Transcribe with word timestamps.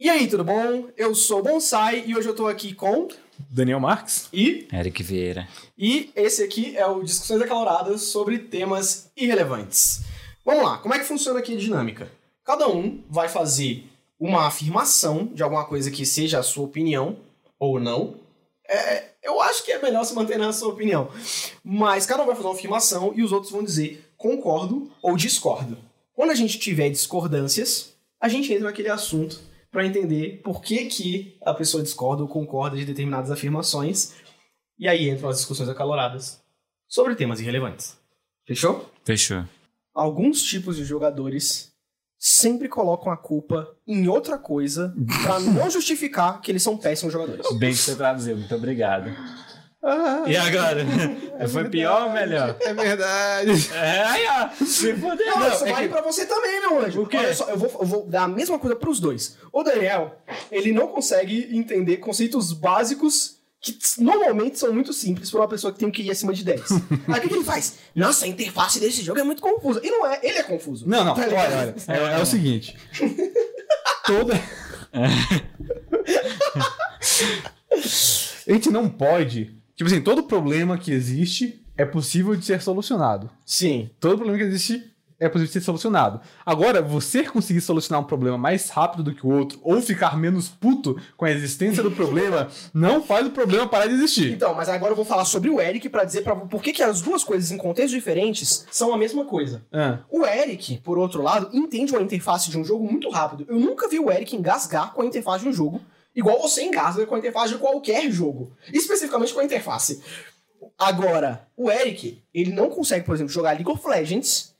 E 0.00 0.08
aí, 0.08 0.28
tudo 0.28 0.44
bom? 0.44 0.88
Eu 0.96 1.12
sou 1.12 1.40
o 1.40 1.42
Bonsai 1.42 2.04
e 2.06 2.16
hoje 2.16 2.28
eu 2.28 2.34
tô 2.34 2.46
aqui 2.46 2.72
com. 2.72 3.08
Daniel 3.50 3.80
Marques. 3.80 4.28
E. 4.32 4.68
Eric 4.72 5.02
Vieira. 5.02 5.48
E 5.76 6.12
esse 6.14 6.40
aqui 6.40 6.76
é 6.76 6.86
o 6.86 7.02
Discussões 7.02 7.42
Acaloradas 7.42 8.02
sobre 8.02 8.38
temas 8.38 9.10
irrelevantes. 9.16 10.02
Vamos 10.44 10.62
lá, 10.62 10.78
como 10.78 10.94
é 10.94 11.00
que 11.00 11.04
funciona 11.04 11.40
aqui 11.40 11.54
a 11.54 11.58
dinâmica? 11.58 12.12
Cada 12.44 12.68
um 12.68 13.02
vai 13.10 13.28
fazer 13.28 13.88
uma 14.20 14.46
afirmação 14.46 15.32
de 15.34 15.42
alguma 15.42 15.64
coisa 15.64 15.90
que 15.90 16.06
seja 16.06 16.38
a 16.38 16.44
sua 16.44 16.66
opinião 16.66 17.16
ou 17.58 17.80
não. 17.80 18.20
É, 18.68 19.06
eu 19.20 19.40
acho 19.40 19.64
que 19.64 19.72
é 19.72 19.82
melhor 19.82 20.04
se 20.04 20.14
manter 20.14 20.38
na 20.38 20.52
sua 20.52 20.68
opinião. 20.68 21.10
Mas 21.64 22.06
cada 22.06 22.22
um 22.22 22.26
vai 22.26 22.36
fazer 22.36 22.46
uma 22.46 22.54
afirmação 22.54 23.12
e 23.16 23.22
os 23.24 23.32
outros 23.32 23.50
vão 23.50 23.64
dizer 23.64 24.08
concordo 24.16 24.92
ou 25.02 25.16
discordo. 25.16 25.76
Quando 26.14 26.30
a 26.30 26.36
gente 26.36 26.56
tiver 26.56 26.88
discordâncias, 26.88 27.94
a 28.20 28.28
gente 28.28 28.52
entra 28.52 28.66
naquele 28.66 28.90
assunto 28.90 29.48
para 29.70 29.86
entender 29.86 30.40
por 30.42 30.62
que, 30.62 30.86
que 30.86 31.38
a 31.44 31.52
pessoa 31.52 31.82
discorda 31.82 32.22
ou 32.22 32.28
concorda 32.28 32.76
de 32.76 32.84
determinadas 32.84 33.30
afirmações. 33.30 34.14
E 34.78 34.88
aí 34.88 35.08
entram 35.08 35.28
as 35.28 35.38
discussões 35.38 35.68
acaloradas 35.68 36.40
sobre 36.86 37.14
temas 37.14 37.40
irrelevantes. 37.40 37.98
Fechou? 38.46 38.90
Fechou. 39.04 39.44
Alguns 39.94 40.42
tipos 40.42 40.76
de 40.76 40.84
jogadores 40.84 41.72
sempre 42.18 42.68
colocam 42.68 43.12
a 43.12 43.16
culpa 43.16 43.76
em 43.86 44.08
outra 44.08 44.38
coisa 44.38 44.94
para 45.22 45.38
não 45.40 45.68
justificar 45.70 46.40
que 46.40 46.50
eles 46.50 46.62
são 46.62 46.76
péssimos 46.76 47.12
jogadores. 47.12 47.46
Bem 47.58 47.70
que 47.70 47.76
você 47.76 47.94
traduziu, 47.94 48.36
muito 48.36 48.54
obrigado. 48.54 49.10
E 50.26 50.36
agora? 50.36 50.84
Foi 51.48 51.68
pior 51.68 52.08
ou 52.08 52.10
melhor? 52.10 52.56
É 52.60 52.74
verdade. 52.74 53.70
É, 53.72 54.02
aí, 54.02 54.26
ó. 54.28 54.64
Se 54.64 54.92
fudeu. 54.94 55.26
Não, 55.38 55.46
é 55.46 55.72
vale 55.72 55.86
que- 55.86 55.92
pra 55.94 56.02
você 56.02 56.26
também, 56.26 56.60
meu 56.60 56.80
anjo. 56.84 57.02
O 57.02 57.06
quê? 57.06 57.16
Olha 57.16 57.34
só, 57.34 57.48
eu 57.48 57.56
vou, 57.56 57.70
eu 57.80 57.86
vou 57.86 58.06
dar 58.06 58.24
a 58.24 58.28
mesma 58.28 58.58
coisa 58.58 58.74
pros 58.74 58.98
dois. 58.98 59.36
O 59.52 59.62
Daniel, 59.62 60.18
ele 60.50 60.72
não 60.72 60.88
consegue 60.88 61.48
entender 61.56 61.98
conceitos 61.98 62.52
básicos 62.52 63.38
que 63.60 63.76
normalmente 63.98 64.58
são 64.58 64.72
muito 64.72 64.92
simples 64.92 65.30
pra 65.30 65.40
uma 65.40 65.48
pessoa 65.48 65.72
que 65.72 65.78
tem 65.78 65.88
um 65.88 65.92
QI 65.92 66.10
acima 66.10 66.32
de 66.32 66.44
10. 66.44 66.62
Aí 67.08 67.18
o 67.18 67.22
que, 67.22 67.28
que 67.28 67.34
ele 67.34 67.44
faz? 67.44 67.74
Nossa, 67.94 68.24
a 68.24 68.28
interface 68.28 68.80
desse 68.80 69.02
jogo 69.02 69.20
é 69.20 69.24
muito 69.24 69.42
confusa. 69.42 69.80
E 69.84 69.90
não 69.90 70.04
é, 70.06 70.18
ele 70.22 70.38
é 70.38 70.42
confuso. 70.42 70.88
Não, 70.88 71.04
não, 71.04 71.14
Tá 71.14 71.22
olha, 71.22 71.36
olha. 71.36 71.74
É, 71.86 72.18
é 72.18 72.22
o 72.22 72.26
seguinte. 72.26 72.76
Toda. 74.04 74.34
A 78.48 78.52
gente 78.52 78.70
não 78.70 78.88
pode. 78.88 79.57
Tipo 79.78 79.88
assim, 79.88 80.00
todo 80.00 80.24
problema 80.24 80.76
que 80.76 80.90
existe 80.90 81.64
é 81.76 81.84
possível 81.84 82.34
de 82.34 82.44
ser 82.44 82.60
solucionado. 82.60 83.30
Sim. 83.46 83.88
Todo 84.00 84.16
problema 84.16 84.36
que 84.36 84.42
existe 84.42 84.92
é 85.20 85.28
possível 85.28 85.46
de 85.46 85.52
ser 85.52 85.60
solucionado. 85.60 86.20
Agora, 86.44 86.82
você 86.82 87.22
conseguir 87.22 87.60
solucionar 87.60 88.02
um 88.02 88.06
problema 88.06 88.36
mais 88.36 88.70
rápido 88.70 89.04
do 89.04 89.14
que 89.14 89.24
o 89.24 89.30
outro, 89.30 89.60
ou 89.62 89.80
ficar 89.80 90.16
menos 90.16 90.48
puto 90.48 91.00
com 91.16 91.24
a 91.24 91.30
existência 91.30 91.80
do 91.80 91.92
problema, 91.92 92.48
não 92.74 93.00
faz 93.00 93.28
o 93.28 93.30
problema 93.30 93.68
parar 93.68 93.86
de 93.86 93.94
existir. 93.94 94.32
Então, 94.32 94.52
mas 94.52 94.68
agora 94.68 94.90
eu 94.90 94.96
vou 94.96 95.04
falar 95.04 95.24
sobre 95.24 95.48
o 95.48 95.60
Eric 95.60 95.88
pra 95.88 96.02
dizer 96.02 96.22
pra 96.22 96.34
por 96.34 96.60
que, 96.60 96.72
que 96.72 96.82
as 96.82 97.00
duas 97.00 97.22
coisas 97.22 97.52
em 97.52 97.56
contextos 97.56 97.92
diferentes 97.94 98.66
são 98.72 98.92
a 98.92 98.98
mesma 98.98 99.24
coisa. 99.26 99.62
Ah, 99.72 100.00
O 100.10 100.26
Eric, 100.26 100.78
por 100.78 100.98
outro 100.98 101.22
lado, 101.22 101.50
entende 101.52 101.92
uma 101.92 102.02
interface 102.02 102.50
de 102.50 102.58
um 102.58 102.64
jogo 102.64 102.82
muito 102.84 103.08
rápido. 103.10 103.46
Eu 103.48 103.60
nunca 103.60 103.88
vi 103.88 104.00
o 104.00 104.10
Eric 104.10 104.34
engasgar 104.34 104.92
com 104.92 105.02
a 105.02 105.06
interface 105.06 105.44
de 105.44 105.50
um 105.50 105.52
jogo, 105.52 105.80
igual 106.18 106.40
você 106.42 106.64
engasga 106.64 107.06
com 107.06 107.14
a 107.14 107.18
interface 107.18 107.52
de 107.52 107.58
qualquer 107.58 108.10
jogo. 108.10 108.52
Especificamente 108.72 109.32
com 109.32 109.40
a 109.40 109.44
interface. 109.44 110.02
Agora, 110.76 111.48
o 111.56 111.70
Eric, 111.70 112.22
ele 112.34 112.52
não 112.52 112.68
consegue, 112.68 113.04
por 113.06 113.14
exemplo, 113.14 113.32
jogar 113.32 113.52
League 113.52 113.70
of 113.70 113.86
Legends, 113.86 114.54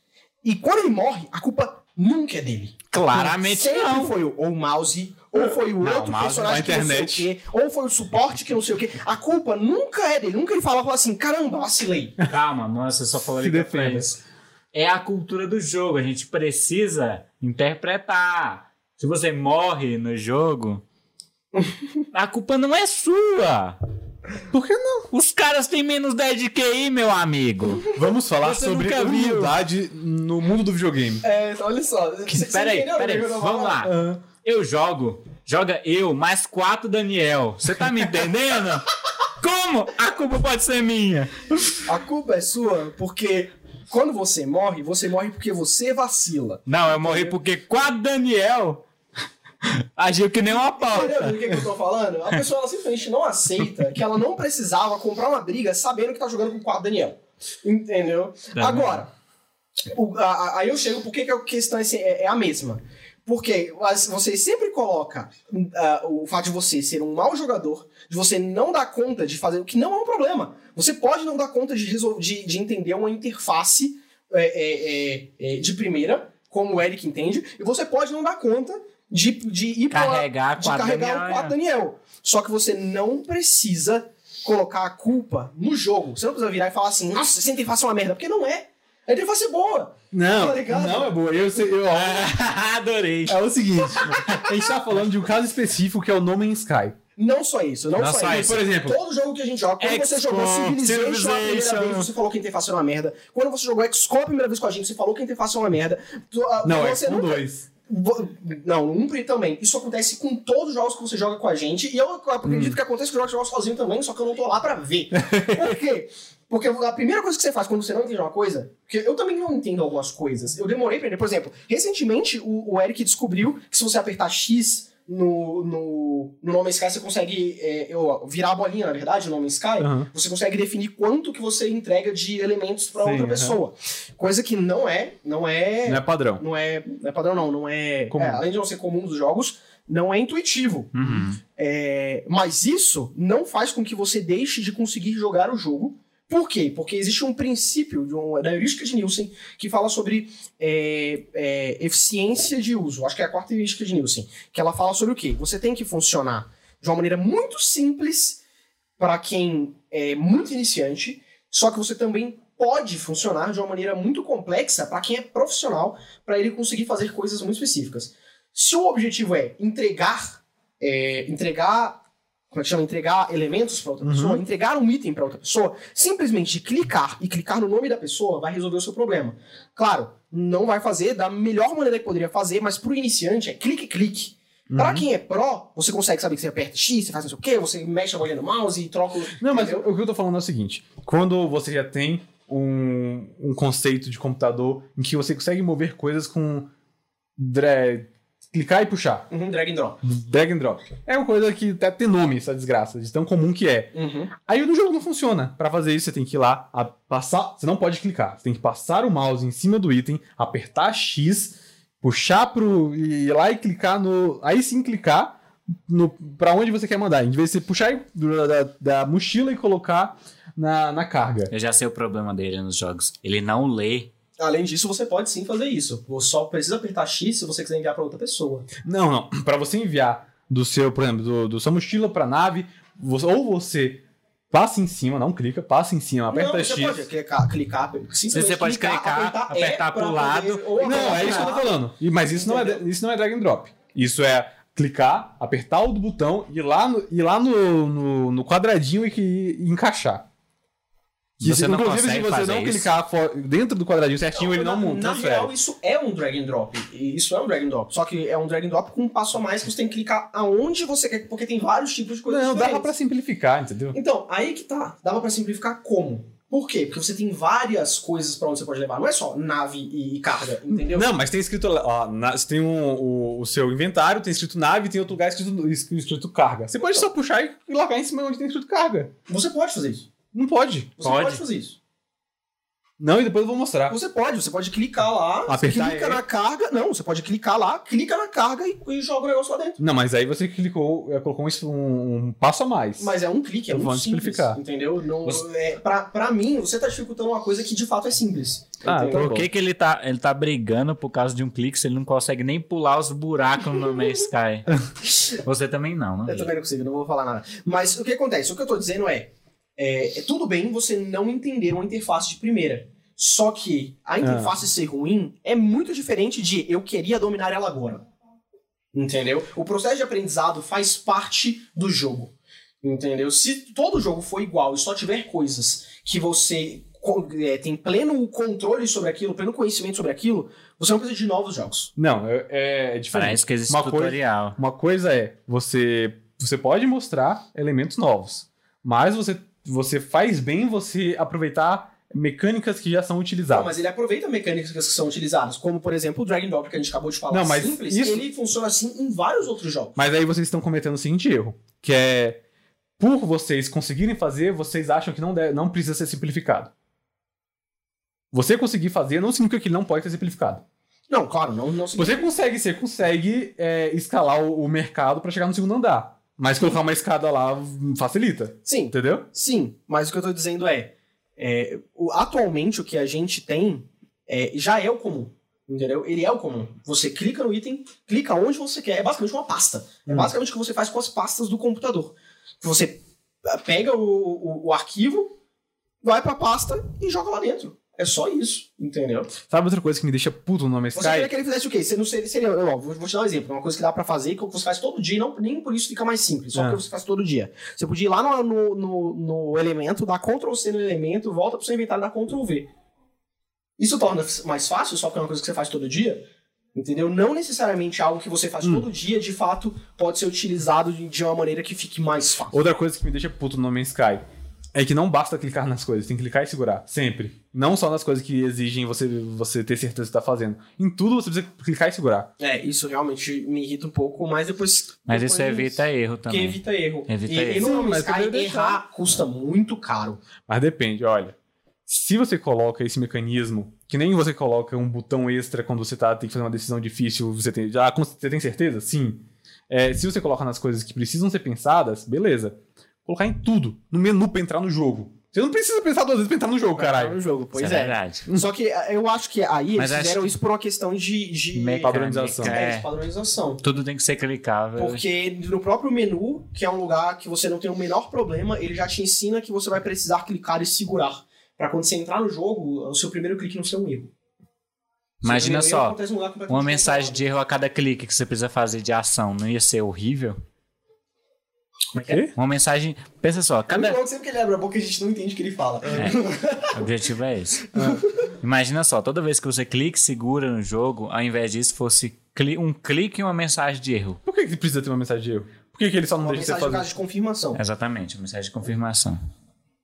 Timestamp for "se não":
251.55-251.75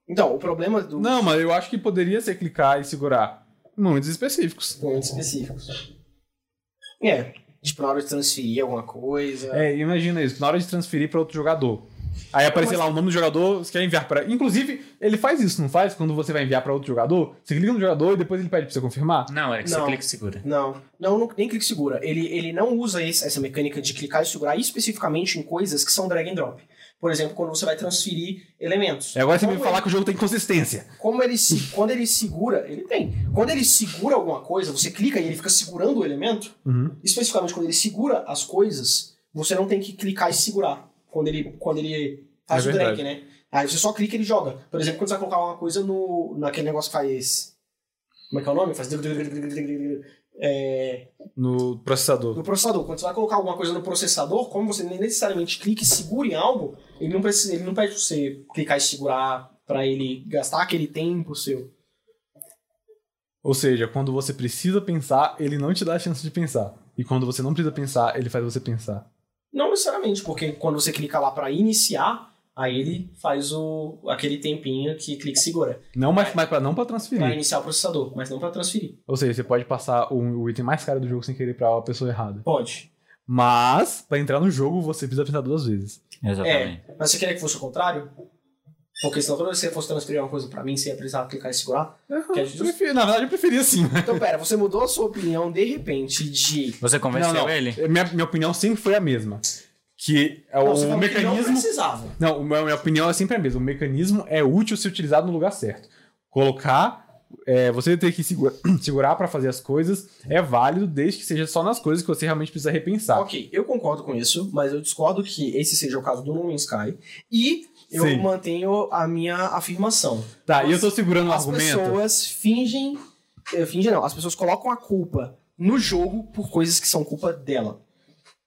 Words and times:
Então, 0.09 0.35
o 0.35 0.39
problema 0.39 0.83
do 0.83 1.01
Não, 1.01 1.23
mas 1.23 1.41
eu 1.41 1.53
acho 1.53 1.71
que 1.71 1.79
poderia 1.79 2.21
ser 2.21 2.35
clicar 2.37 2.81
e 2.81 2.85
segurar 2.85 3.47
momentos 3.77 4.09
específicos. 4.09 4.79
momentos 4.83 5.09
específicos. 5.09 5.95
É, 7.03 7.33
tipo, 7.63 7.83
na 7.83 7.89
hora 7.89 8.01
de 8.01 8.07
transferir 8.09 8.63
alguma 8.63 8.83
coisa. 8.83 9.49
É, 9.57 9.77
imagina 9.77 10.23
isso, 10.23 10.41
na 10.41 10.47
hora 10.49 10.59
de 10.59 10.67
transferir 10.67 11.09
para 11.11 11.21
outro 11.21 11.35
jogador. 11.35 11.83
Aí 12.33 12.47
aparecer 12.47 12.73
Mas- 12.77 12.81
lá 12.81 12.87
o 12.91 12.93
nome 12.93 13.09
do 13.09 13.13
jogador, 13.13 13.59
você 13.59 13.73
quer 13.73 13.83
enviar 13.85 14.07
para. 14.09 14.25
Inclusive, 14.31 14.85
ele 15.01 15.17
faz 15.17 15.41
isso, 15.41 15.61
não 15.63 15.69
faz? 15.69 15.95
Quando 15.95 16.15
você 16.15 16.33
vai 16.33 16.43
enviar 16.45 16.63
para 16.63 16.73
outro 16.73 16.89
jogador, 16.89 17.37
você 17.45 17.55
clica 17.57 17.73
no 17.73 17.81
jogador 17.81 18.15
e 18.15 18.17
depois 18.17 18.41
ele 18.41 18.49
pede 18.49 18.67
pra 18.67 18.73
você 18.73 18.81
confirmar. 18.81 19.27
Não, 19.31 19.55
é 19.55 19.63
que 19.63 19.71
você 19.71 19.77
Não. 19.79 19.87
clica 19.87 20.03
e 20.03 20.07
segura. 20.07 20.43
Não, 20.45 20.81
não, 20.99 21.19
não- 21.19 21.31
nem 21.37 21.49
clique 21.49 21.65
segura. 21.65 22.01
Ele, 22.03 22.27
ele 22.27 22.53
não 22.53 22.77
usa 22.79 23.03
esse- 23.03 23.25
essa 23.27 23.41
mecânica 23.41 23.81
de 23.81 23.93
clicar 23.95 24.23
e 24.23 24.27
segurar 24.27 24.57
especificamente 24.57 25.39
em 25.39 25.43
coisas 25.43 25.85
que 25.85 25.93
são 25.93 26.09
drag 26.09 26.29
and 26.31 26.35
drop. 26.35 26.63
Por 27.01 27.11
exemplo, 27.11 27.35
quando 27.35 27.51
você 27.51 27.67
vai 27.67 27.77
transferir 27.77 28.47
elementos. 28.59 29.15
E 29.15 29.19
agora 29.19 29.39
você 29.39 29.45
Como 29.45 29.59
vai 29.59 29.69
falar 29.69 29.83
que 29.83 29.89
o 29.89 29.91
jogo 29.91 30.05
tem 30.07 30.15
consistência. 30.17 30.87
como 30.99 31.23
ele 31.23 31.37
se, 31.37 31.69
quando 31.73 31.91
ele 31.91 32.07
segura, 32.07 32.65
ele 32.67 32.83
tem. 32.85 33.13
Quando 33.35 33.51
ele 33.51 33.63
segura 33.65 34.15
alguma 34.15 34.41
coisa, 34.41 34.73
você 34.73 34.91
clica 34.91 35.21
e 35.21 35.27
ele 35.27 35.37
fica 35.37 35.51
segurando 35.51 35.99
o 36.01 36.05
elemento. 36.05 36.55
Uhum. 36.65 36.93
Especificamente 37.05 37.53
quando 37.53 37.67
ele 37.67 37.75
segura 37.75 38.25
as 38.27 38.43
coisas, 38.45 39.17
você 39.35 39.55
não 39.55 39.67
tem 39.67 39.81
que 39.81 39.93
clicar 39.93 40.31
e 40.31 40.33
segurar. 40.33 40.89
Quando 41.15 41.29
ele, 41.29 41.45
quando 41.61 41.79
ele 41.79 42.27
faz 42.45 42.67
É 42.67 42.71
o 42.71 42.73
drag, 42.73 43.03
né? 43.05 43.23
Aí 43.53 43.69
você 43.69 43.77
só 43.77 43.93
clica 43.93 44.17
e 44.17 44.19
ele 44.19 44.25
joga. 44.25 44.59
Por 44.69 44.81
exemplo, 44.81 44.99
quando 44.99 45.09
você 45.09 45.15
vai 45.15 45.21
colocar 45.21 45.45
uma 45.45 45.57
coisa 45.57 45.85
no 45.85 46.35
naquele 46.37 46.67
negócio 46.67 46.91
que 46.91 46.97
faz. 46.97 47.57
Como 48.29 48.41
é 48.41 48.43
que 48.43 48.49
é 48.49 48.53
o 48.53 48.55
nome? 48.57 48.75
Faz. 48.75 48.89
É, 50.37 51.07
No 51.37 51.79
processador. 51.79 52.37
no 52.37 52.43
processador. 52.43 52.85
Quando 52.85 52.99
você 52.99 53.05
vai 53.05 53.15
colocar 53.15 53.37
alguma 53.37 53.57
coisa 53.57 53.73
no 53.73 53.81
processador, 53.83 54.49
como 54.49 54.73
você 54.73 54.83
nem 54.83 54.99
necessariamente 54.99 55.61
clica 55.61 55.85
e 55.85 55.87
segura 55.87 56.27
em 56.27 56.35
algo, 56.35 56.77
ele 57.01 57.15
não 57.15 57.23
precisa, 57.23 57.55
ele 57.55 57.63
não 57.63 57.73
pede 57.73 57.93
pra 57.93 58.01
você 58.01 58.45
clicar 58.53 58.77
e 58.77 58.81
segurar 58.81 59.55
pra 59.65 59.87
ele 59.87 60.25
gastar 60.27 60.61
aquele 60.61 60.89
tempo 60.89 61.37
seu. 61.37 61.71
Ou 63.41 63.55
seja, 63.55 63.87
quando 63.87 64.13
você 64.13 64.35
precisa 64.35 64.81
pensar, 64.81 65.37
ele 65.39 65.59
não 65.59 65.73
te 65.73 65.85
dá 65.85 65.95
a 65.95 65.99
chance 66.01 66.21
de 66.21 66.31
pensar. 66.33 66.75
E 66.99 67.05
quando 67.05 67.25
você 67.25 67.41
não 67.41 67.53
precisa 67.55 67.71
pensar, 67.73 68.19
ele 68.19 68.29
faz 68.29 68.43
você 68.45 68.59
pensar. 68.59 69.09
Não 69.55 69.71
necessariamente, 69.71 70.23
porque 70.23 70.53
quando 70.53 70.81
você 70.81 70.91
clica 70.93 71.19
lá 71.21 71.31
pra 71.31 71.51
iniciar, 71.51 72.31
aí 72.57 72.79
ele 72.81 73.11
faz 73.23 73.53
o 73.53 73.99
aquele 74.09 74.39
tempinho 74.39 74.97
que 74.97 75.17
clica 75.17 75.39
e 75.39 75.43
segura. 75.43 75.81
Não, 75.95 76.13
mas, 76.13 76.35
mas 76.35 76.49
pra, 76.49 76.59
não 76.61 76.75
pra 76.75 76.85
Pra 76.85 76.95
transferir. 76.97 77.31
iniciar 77.33 77.61
o 77.61 77.63
processador, 77.63 78.13
mas 78.17 78.29
não 78.29 78.39
pra 78.41 78.51
transferir. 78.51 78.97
Ou 79.07 79.17
seja, 79.17 79.33
você 79.33 79.45
pode 79.45 79.65
passar 79.65 80.13
o, 80.13 80.43
o 80.43 80.51
item 80.51 80.65
mais 80.65 80.85
caro 80.85 80.99
do 81.01 81.09
jogo 81.09 81.23
sem 81.23 81.35
querer 81.37 81.55
pra 81.57 81.81
pessoa 81.83 82.11
errada. 82.11 82.41
Pode. 82.45 82.93
Mas, 83.27 84.05
pra 84.07 84.19
entrar 84.19 84.39
no 84.41 84.51
jogo, 84.51 84.83
você 84.83 85.07
precisa 85.07 85.25
pensar 85.25 85.41
duas 85.41 85.65
vezes. 85.67 86.03
Exatamente. 86.23 86.83
Mas 86.99 87.11
você 87.11 87.19
queria 87.19 87.35
que 87.35 87.41
fosse 87.41 87.57
o 87.57 87.61
contrário? 87.61 88.11
Porque 89.03 89.21
senão 89.21 89.37
toda 89.37 89.51
vez 89.51 89.61
que 89.61 89.67
você 89.67 89.73
fosse 89.73 89.89
transferir 89.89 90.23
uma 90.23 90.29
coisa 90.29 90.47
pra 90.49 90.63
mim, 90.63 90.77
você 90.77 90.89
ia 90.91 90.95
precisar 90.95 91.27
clicar 91.27 91.51
e 91.51 91.55
segurar. 91.55 91.99
Que 92.33 92.41
é 92.41 92.45
prefiro- 92.47 92.95
na 92.95 93.05
verdade, 93.05 93.25
eu 93.25 93.29
preferia 93.29 93.63
sim. 93.65 93.89
Então, 93.97 94.19
pera, 94.19 94.39
você 94.39 94.57
mudou 94.57 94.83
a 94.85 94.89
sua 94.89 95.07
opinião 95.07 95.51
de 95.51 95.65
repente 95.65 96.29
de. 96.29 96.71
Você 96.81 96.99
convenceu 96.99 97.33
Não, 97.35 97.43
não. 97.43 97.51
ele? 97.51 97.73
Minha, 97.89 98.05
minha 98.05 98.25
opinião 98.25 98.55
sempre 98.55 98.81
foi 98.81 98.95
a 98.95 99.01
mesma. 99.01 99.41
Que 99.97 100.45
é 100.51 100.57
Não, 100.63 100.73
o 100.73 100.75
que 100.75 100.85
não 100.87 100.99
mecanismo. 100.99 101.53
precisava. 101.53 102.07
Não, 102.21 102.41
a 102.41 102.63
minha 102.63 102.75
opinião 102.75 103.09
é 103.09 103.13
sempre 103.13 103.37
a 103.37 103.39
mesma. 103.39 103.61
O 103.61 103.63
mecanismo 103.65 104.25
é 104.29 104.43
útil 104.43 104.77
se 104.77 104.87
utilizado 104.89 105.27
no 105.27 105.33
lugar 105.33 105.51
certo. 105.53 105.89
Colocar. 106.31 107.03
é, 107.49 107.73
você 107.73 107.97
ter 107.97 108.13
que 108.13 108.23
segura- 108.23 108.55
segurar 108.81 109.17
pra 109.17 109.27
fazer 109.27 109.49
as 109.49 109.59
coisas 109.61 110.09
é 110.31 110.41
válido 110.41 110.87
desde 110.87 111.19
que 111.19 111.27
seja 111.27 111.47
só 111.49 111.65
nas 111.65 111.81
coisas 111.81 112.01
que 112.01 112.09
você 112.09 112.25
realmente 112.27 112.51
precisa 112.53 112.71
repensar. 112.71 113.21
Ok, 113.21 113.49
eu 113.53 113.65
concordo 113.65 114.05
com 114.05 114.15
isso, 114.15 114.49
mas 114.53 114.73
eu 114.73 114.81
discordo 114.81 115.23
que 115.23 115.57
esse 115.57 115.75
seja 115.77 115.99
o 115.99 116.03
caso 116.03 116.23
do 116.23 116.33
No 116.33 116.45
Man's 116.45 116.63
Sky. 116.63 116.97
E 117.31 117.67
eu 117.95 118.05
Sim. 118.05 118.21
mantenho 118.23 118.89
a 118.91 119.07
minha 119.07 119.37
afirmação. 119.37 120.23
Tá, 120.45 120.65
e 120.65 120.73
eu 120.73 120.81
tô 120.81 120.91
segurando 120.91 121.29
o 121.29 121.33
As 121.33 121.43
argumento. 121.47 121.79
pessoas 121.79 122.27
fingem. 122.27 122.99
eh, 123.55 123.65
Fingem 123.67 123.93
não, 123.93 124.05
as 124.05 124.13
pessoas 124.15 124.35
colocam 124.35 124.71
a 124.71 124.77
culpa 124.77 125.39
no 125.59 125.79
jogo 125.79 126.25
por 126.33 126.51
coisas 126.51 126.81
que 126.81 126.89
são 126.89 127.05
culpa 127.05 127.33
dela. 127.33 127.81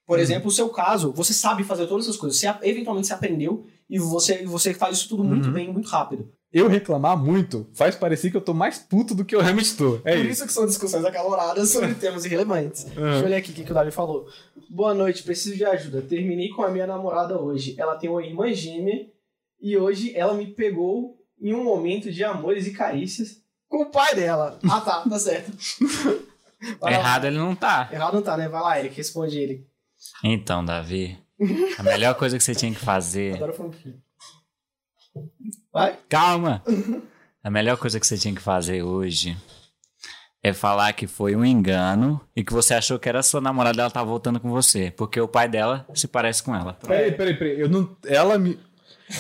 Por 0.05 0.19
exemplo, 0.19 0.47
o 0.47 0.51
seu 0.51 0.69
caso, 0.69 1.11
você 1.11 1.33
sabe 1.33 1.63
fazer 1.63 1.85
todas 1.87 2.05
essas 2.05 2.15
coisas. 2.17 2.39
Você 2.39 2.47
eventualmente 2.63 3.07
você 3.07 3.13
aprendeu 3.13 3.65
e 3.89 3.99
você, 3.99 4.45
você 4.45 4.73
faz 4.73 4.97
isso 4.97 5.09
tudo 5.09 5.23
muito 5.23 5.47
Uhum. 5.47 5.53
bem, 5.53 5.71
muito 5.71 5.89
rápido. 5.89 6.29
Eu 6.51 6.69
reclamar 6.69 7.17
muito 7.21 7.67
faz 7.73 7.93
parecer 7.93 8.31
que 8.31 8.37
eu 8.37 8.41
tô 8.41 8.53
mais 8.53 8.77
puto 8.79 9.13
do 9.13 9.25
que 9.25 9.35
eu 9.35 9.41
realmente 9.41 9.75
tô. 9.75 9.95
É 10.05 10.15
Por 10.15 10.21
isso. 10.21 10.31
isso 10.31 10.47
que 10.47 10.53
são 10.53 10.65
discussões 10.65 11.03
acaloradas 11.03 11.69
sobre 11.69 11.93
temas 11.95 12.23
irrelevantes. 12.23 12.85
Deixa 12.85 12.99
eu 12.99 13.25
olhar 13.25 13.37
aqui 13.37 13.51
o 13.51 13.53
que, 13.53 13.65
que 13.65 13.71
o 13.71 13.75
Davi 13.75 13.91
falou. 13.91 14.27
Boa 14.69 14.93
noite, 14.93 15.23
preciso 15.23 15.57
de 15.57 15.65
ajuda. 15.65 16.01
Terminei 16.01 16.47
com 16.49 16.63
a 16.63 16.69
minha 16.71 16.87
namorada 16.87 17.37
hoje. 17.39 17.75
Ela 17.77 17.95
tem 17.97 18.09
uma 18.09 18.23
irmã 18.25 18.51
gêmea 18.53 19.07
e 19.61 19.77
hoje 19.77 20.15
ela 20.15 20.33
me 20.33 20.47
pegou 20.47 21.17
em 21.39 21.53
um 21.53 21.63
momento 21.63 22.11
de 22.11 22.23
amores 22.23 22.67
e 22.67 22.71
carícias 22.71 23.41
com 23.67 23.83
o 23.83 23.91
pai 23.91 24.15
dela. 24.15 24.59
Ah, 24.69 24.81
tá, 24.81 25.01
tá 25.01 25.19
certo. 25.19 25.51
Errado 26.87 27.25
ele 27.25 27.37
não 27.37 27.55
tá. 27.55 27.89
Errado 27.91 28.15
não 28.15 28.21
tá, 28.21 28.35
né? 28.35 28.49
Vai 28.49 28.61
lá, 28.61 28.79
Eric, 28.79 28.95
responde 28.95 29.37
ele. 29.37 29.67
Então, 30.23 30.65
Davi, 30.65 31.17
a 31.77 31.83
melhor 31.83 32.15
coisa 32.15 32.37
que 32.37 32.43
você 32.43 32.55
tinha 32.55 32.73
que 32.73 32.79
fazer. 32.79 33.35
Adoro 33.35 33.53
fanfic. 33.53 33.95
Vai? 35.71 35.97
Calma! 36.09 36.63
A 37.43 37.49
melhor 37.49 37.77
coisa 37.77 37.99
que 37.99 38.07
você 38.07 38.17
tinha 38.17 38.33
que 38.33 38.41
fazer 38.41 38.83
hoje 38.83 39.37
é 40.43 40.53
falar 40.53 40.93
que 40.93 41.07
foi 41.07 41.35
um 41.35 41.45
engano 41.45 42.21
e 42.35 42.43
que 42.43 42.53
você 42.53 42.73
achou 42.73 42.99
que 42.99 43.09
era 43.09 43.23
sua 43.23 43.41
namorada 43.41 43.81
ela 43.81 43.91
tá 43.91 44.03
voltando 44.03 44.39
com 44.39 44.49
você. 44.49 44.91
Porque 44.91 45.19
o 45.19 45.27
pai 45.27 45.47
dela 45.47 45.85
se 45.93 46.07
parece 46.07 46.43
com 46.43 46.55
ela. 46.55 46.73
Peraí, 46.73 47.11
peraí, 47.11 47.35
peraí. 47.35 47.59
Eu 47.59 47.69
não. 47.69 47.95
Ela 48.05 48.37
me. 48.37 48.59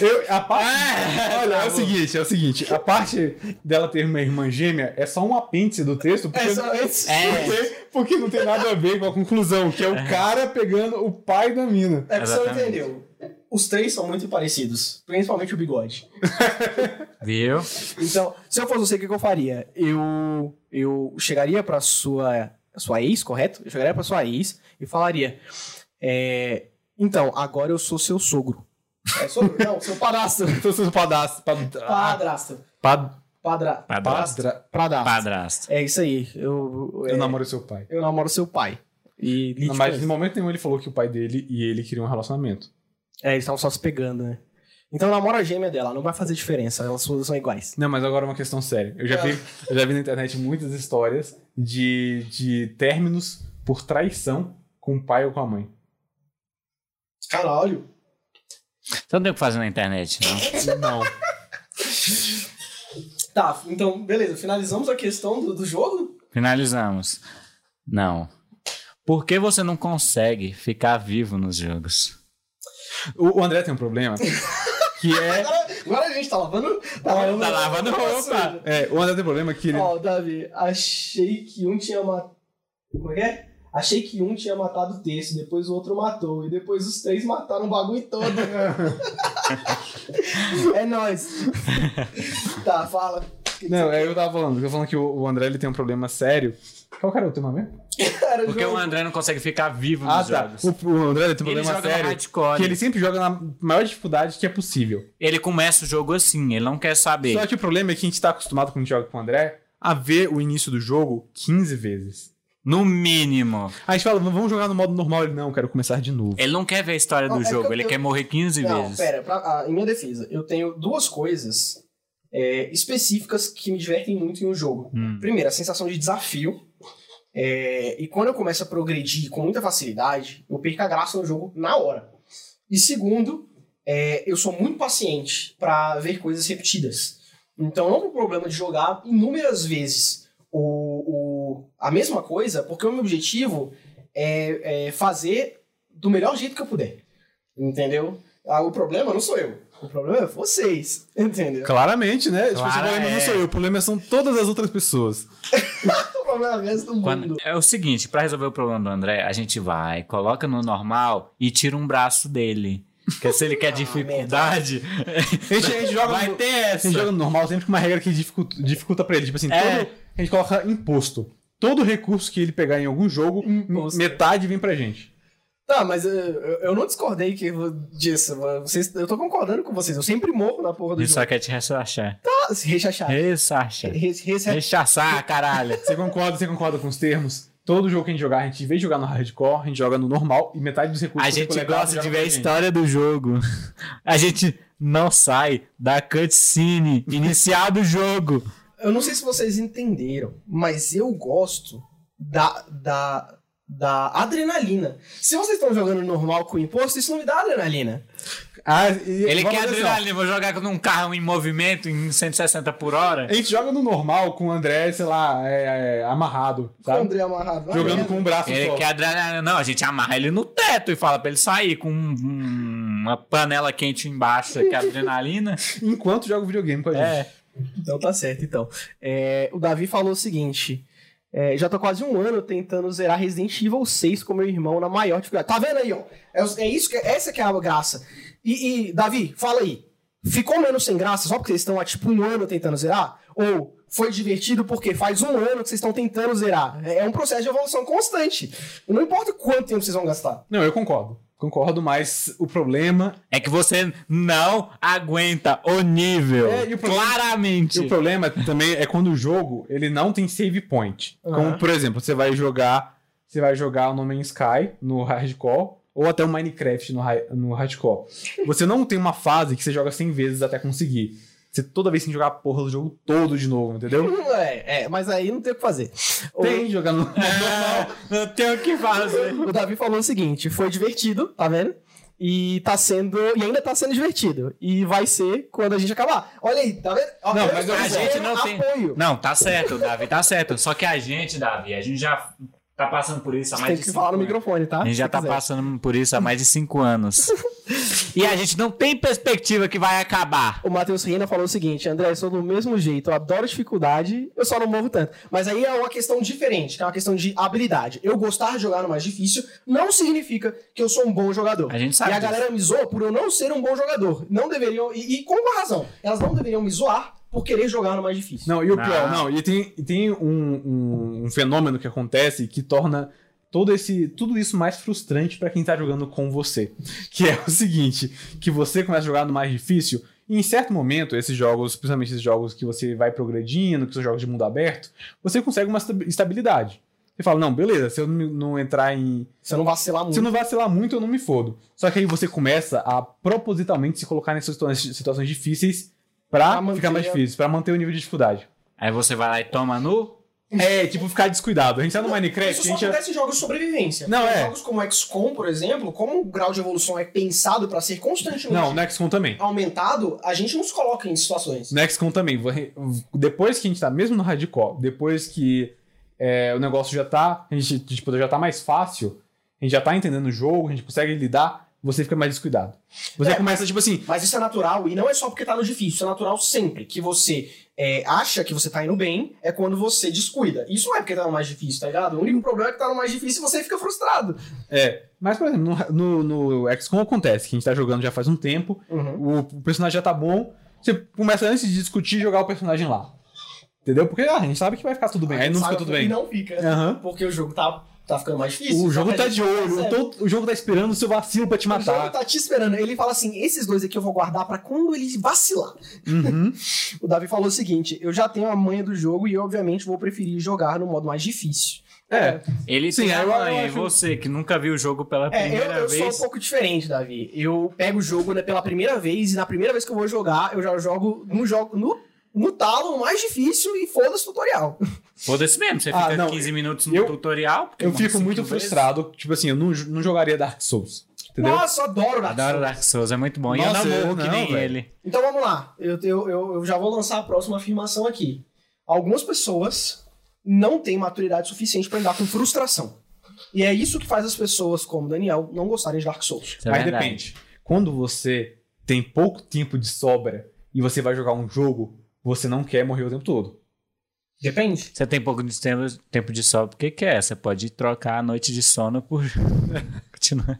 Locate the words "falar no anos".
293.95-294.27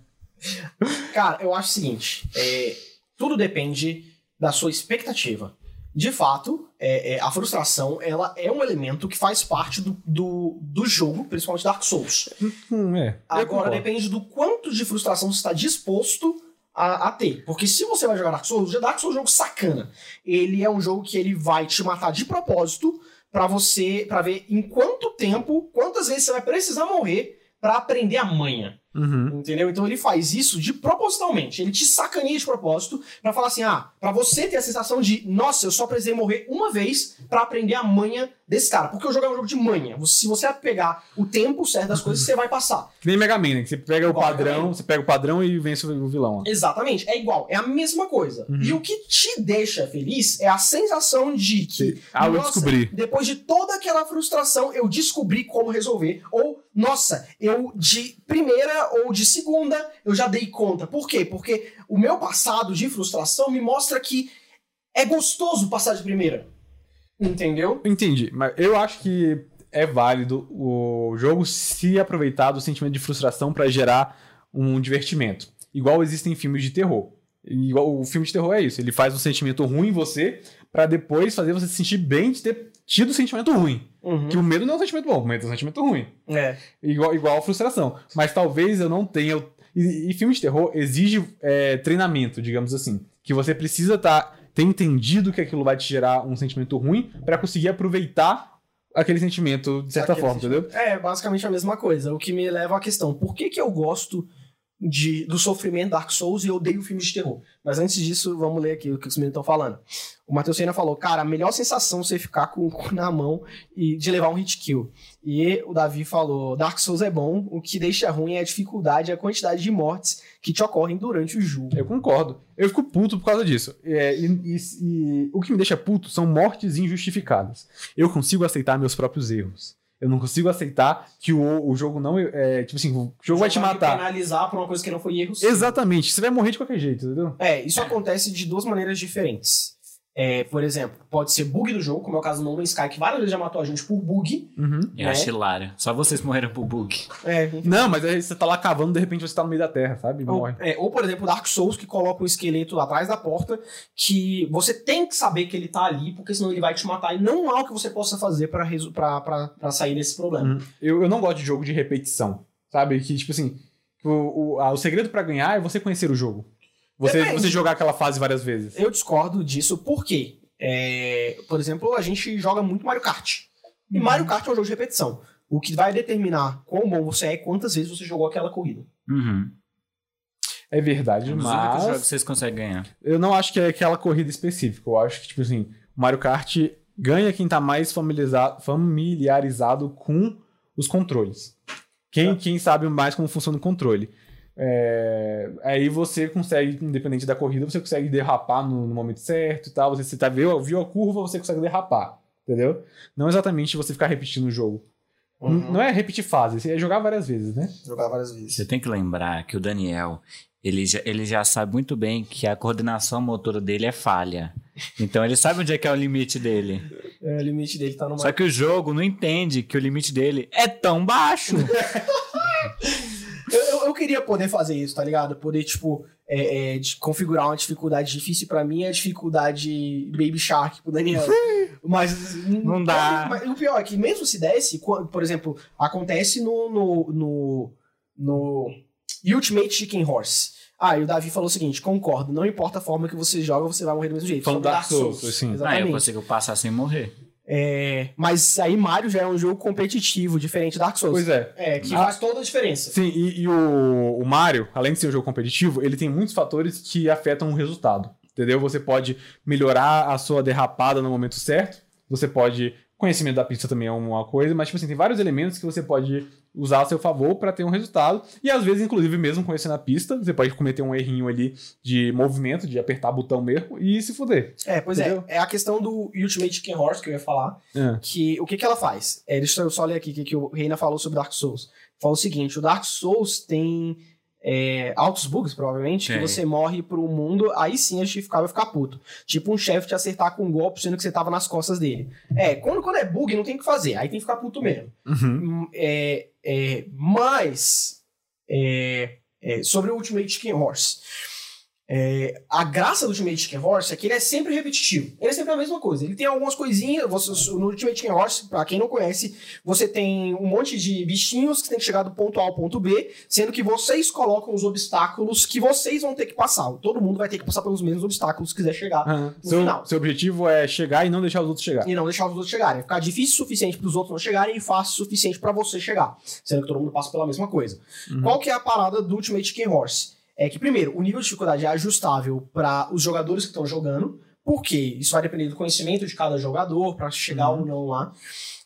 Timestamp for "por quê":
60.86-61.24, 334.44-334.96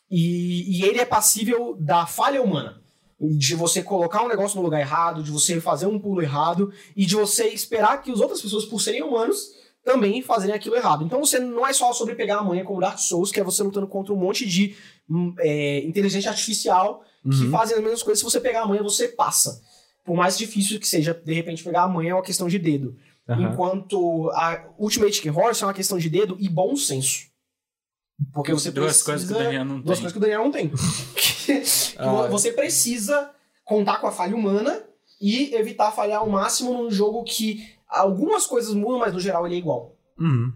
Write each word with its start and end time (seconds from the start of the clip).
E, 0.09 0.79
e 0.79 0.83
ele 0.83 0.99
é 0.99 1.05
passível 1.05 1.75
da 1.79 2.05
falha 2.05 2.41
humana. 2.41 2.81
De 3.19 3.55
você 3.55 3.81
colocar 3.83 4.23
um 4.23 4.27
negócio 4.27 4.57
no 4.57 4.63
lugar 4.63 4.79
errado, 4.81 5.23
de 5.23 5.31
você 5.31 5.61
fazer 5.61 5.85
um 5.85 5.99
pulo 5.99 6.21
errado 6.21 6.73
e 6.95 7.05
de 7.05 7.15
você 7.15 7.47
esperar 7.49 8.01
que 8.01 8.11
as 8.11 8.19
outras 8.19 8.41
pessoas, 8.41 8.65
por 8.65 8.81
serem 8.81 9.03
humanos, 9.03 9.51
também 9.85 10.21
fazerem 10.23 10.55
aquilo 10.55 10.75
errado. 10.75 11.05
Então 11.05 11.19
você 11.19 11.39
não 11.39 11.65
é 11.65 11.71
só 11.71 11.93
sobre 11.93 12.15
pegar 12.15 12.39
a 12.39 12.43
manha 12.43 12.63
como 12.65 12.81
Dark 12.81 12.97
Souls, 12.99 13.31
que 13.31 13.39
é 13.39 13.43
você 13.43 13.61
lutando 13.63 13.87
contra 13.87 14.11
um 14.13 14.17
monte 14.17 14.45
de 14.45 14.75
hum, 15.09 15.33
é, 15.39 15.83
inteligência 15.85 16.29
artificial 16.31 17.03
que 17.23 17.43
Uhum. 17.45 17.51
fazem 17.51 17.77
as 17.77 17.83
mesmas 17.83 18.01
coisas. 18.03 18.17
Se 18.19 18.25
você 18.25 18.39
pegar 18.39 18.63
a 18.63 18.65
manha, 18.65 18.81
você 18.81 19.07
passa. 19.07 19.61
Por 20.03 20.15
mais 20.15 20.37
difícil 20.37 20.79
que 20.79 20.87
seja, 20.87 21.13
de 21.13 21.33
repente, 21.33 21.63
pegar 21.63 21.83
a 21.83 21.87
manha 21.87 22.11
é 22.11 22.13
uma 22.13 22.23
questão 22.23 22.47
de 22.47 22.57
dedo. 22.57 22.97
Aham. 23.27 23.51
Enquanto 23.51 24.29
a 24.31 24.67
Ultimate 24.77 25.13
Chicken 25.13 25.31
Horse 25.31 25.63
é 25.63 25.67
uma 25.67 25.73
questão 25.73 25.97
de 25.97 26.09
dedo 26.09 26.35
e 26.39 26.49
bom 26.49 26.75
senso. 26.75 27.29
Porque 28.33 28.53
você 28.53 28.71
Duas 28.71 28.87
precisa... 28.87 29.05
coisas 29.05 29.27
que 29.27 29.33
o 29.33 29.37
Daniel 29.37 29.65
não 29.65 29.81
Duas 29.81 29.97
tem. 29.97 30.03
coisas 30.03 30.11
que 30.11 30.17
o 30.17 30.21
Daniel 30.21 30.43
não 30.43 30.51
tem. 30.51 30.71
Ah, 31.97 32.25
é. 32.25 32.29
você 32.29 32.51
precisa 32.53 33.29
contar 33.65 33.99
com 33.99 34.07
a 34.07 34.11
falha 34.11 34.35
humana 34.35 34.81
e 35.19 35.53
evitar 35.53 35.91
falhar 35.91 36.21
ao 36.21 36.29
máximo 36.29 36.71
num 36.71 36.89
jogo 36.89 37.23
que 37.23 37.67
algumas 37.87 38.45
coisas 38.45 38.73
mudam, 38.73 38.99
mas 38.99 39.13
no 39.13 39.19
geral 39.19 39.45
ele 39.45 39.55
é 39.55 39.57
igual. 39.57 39.97
Uhum. 40.17 40.53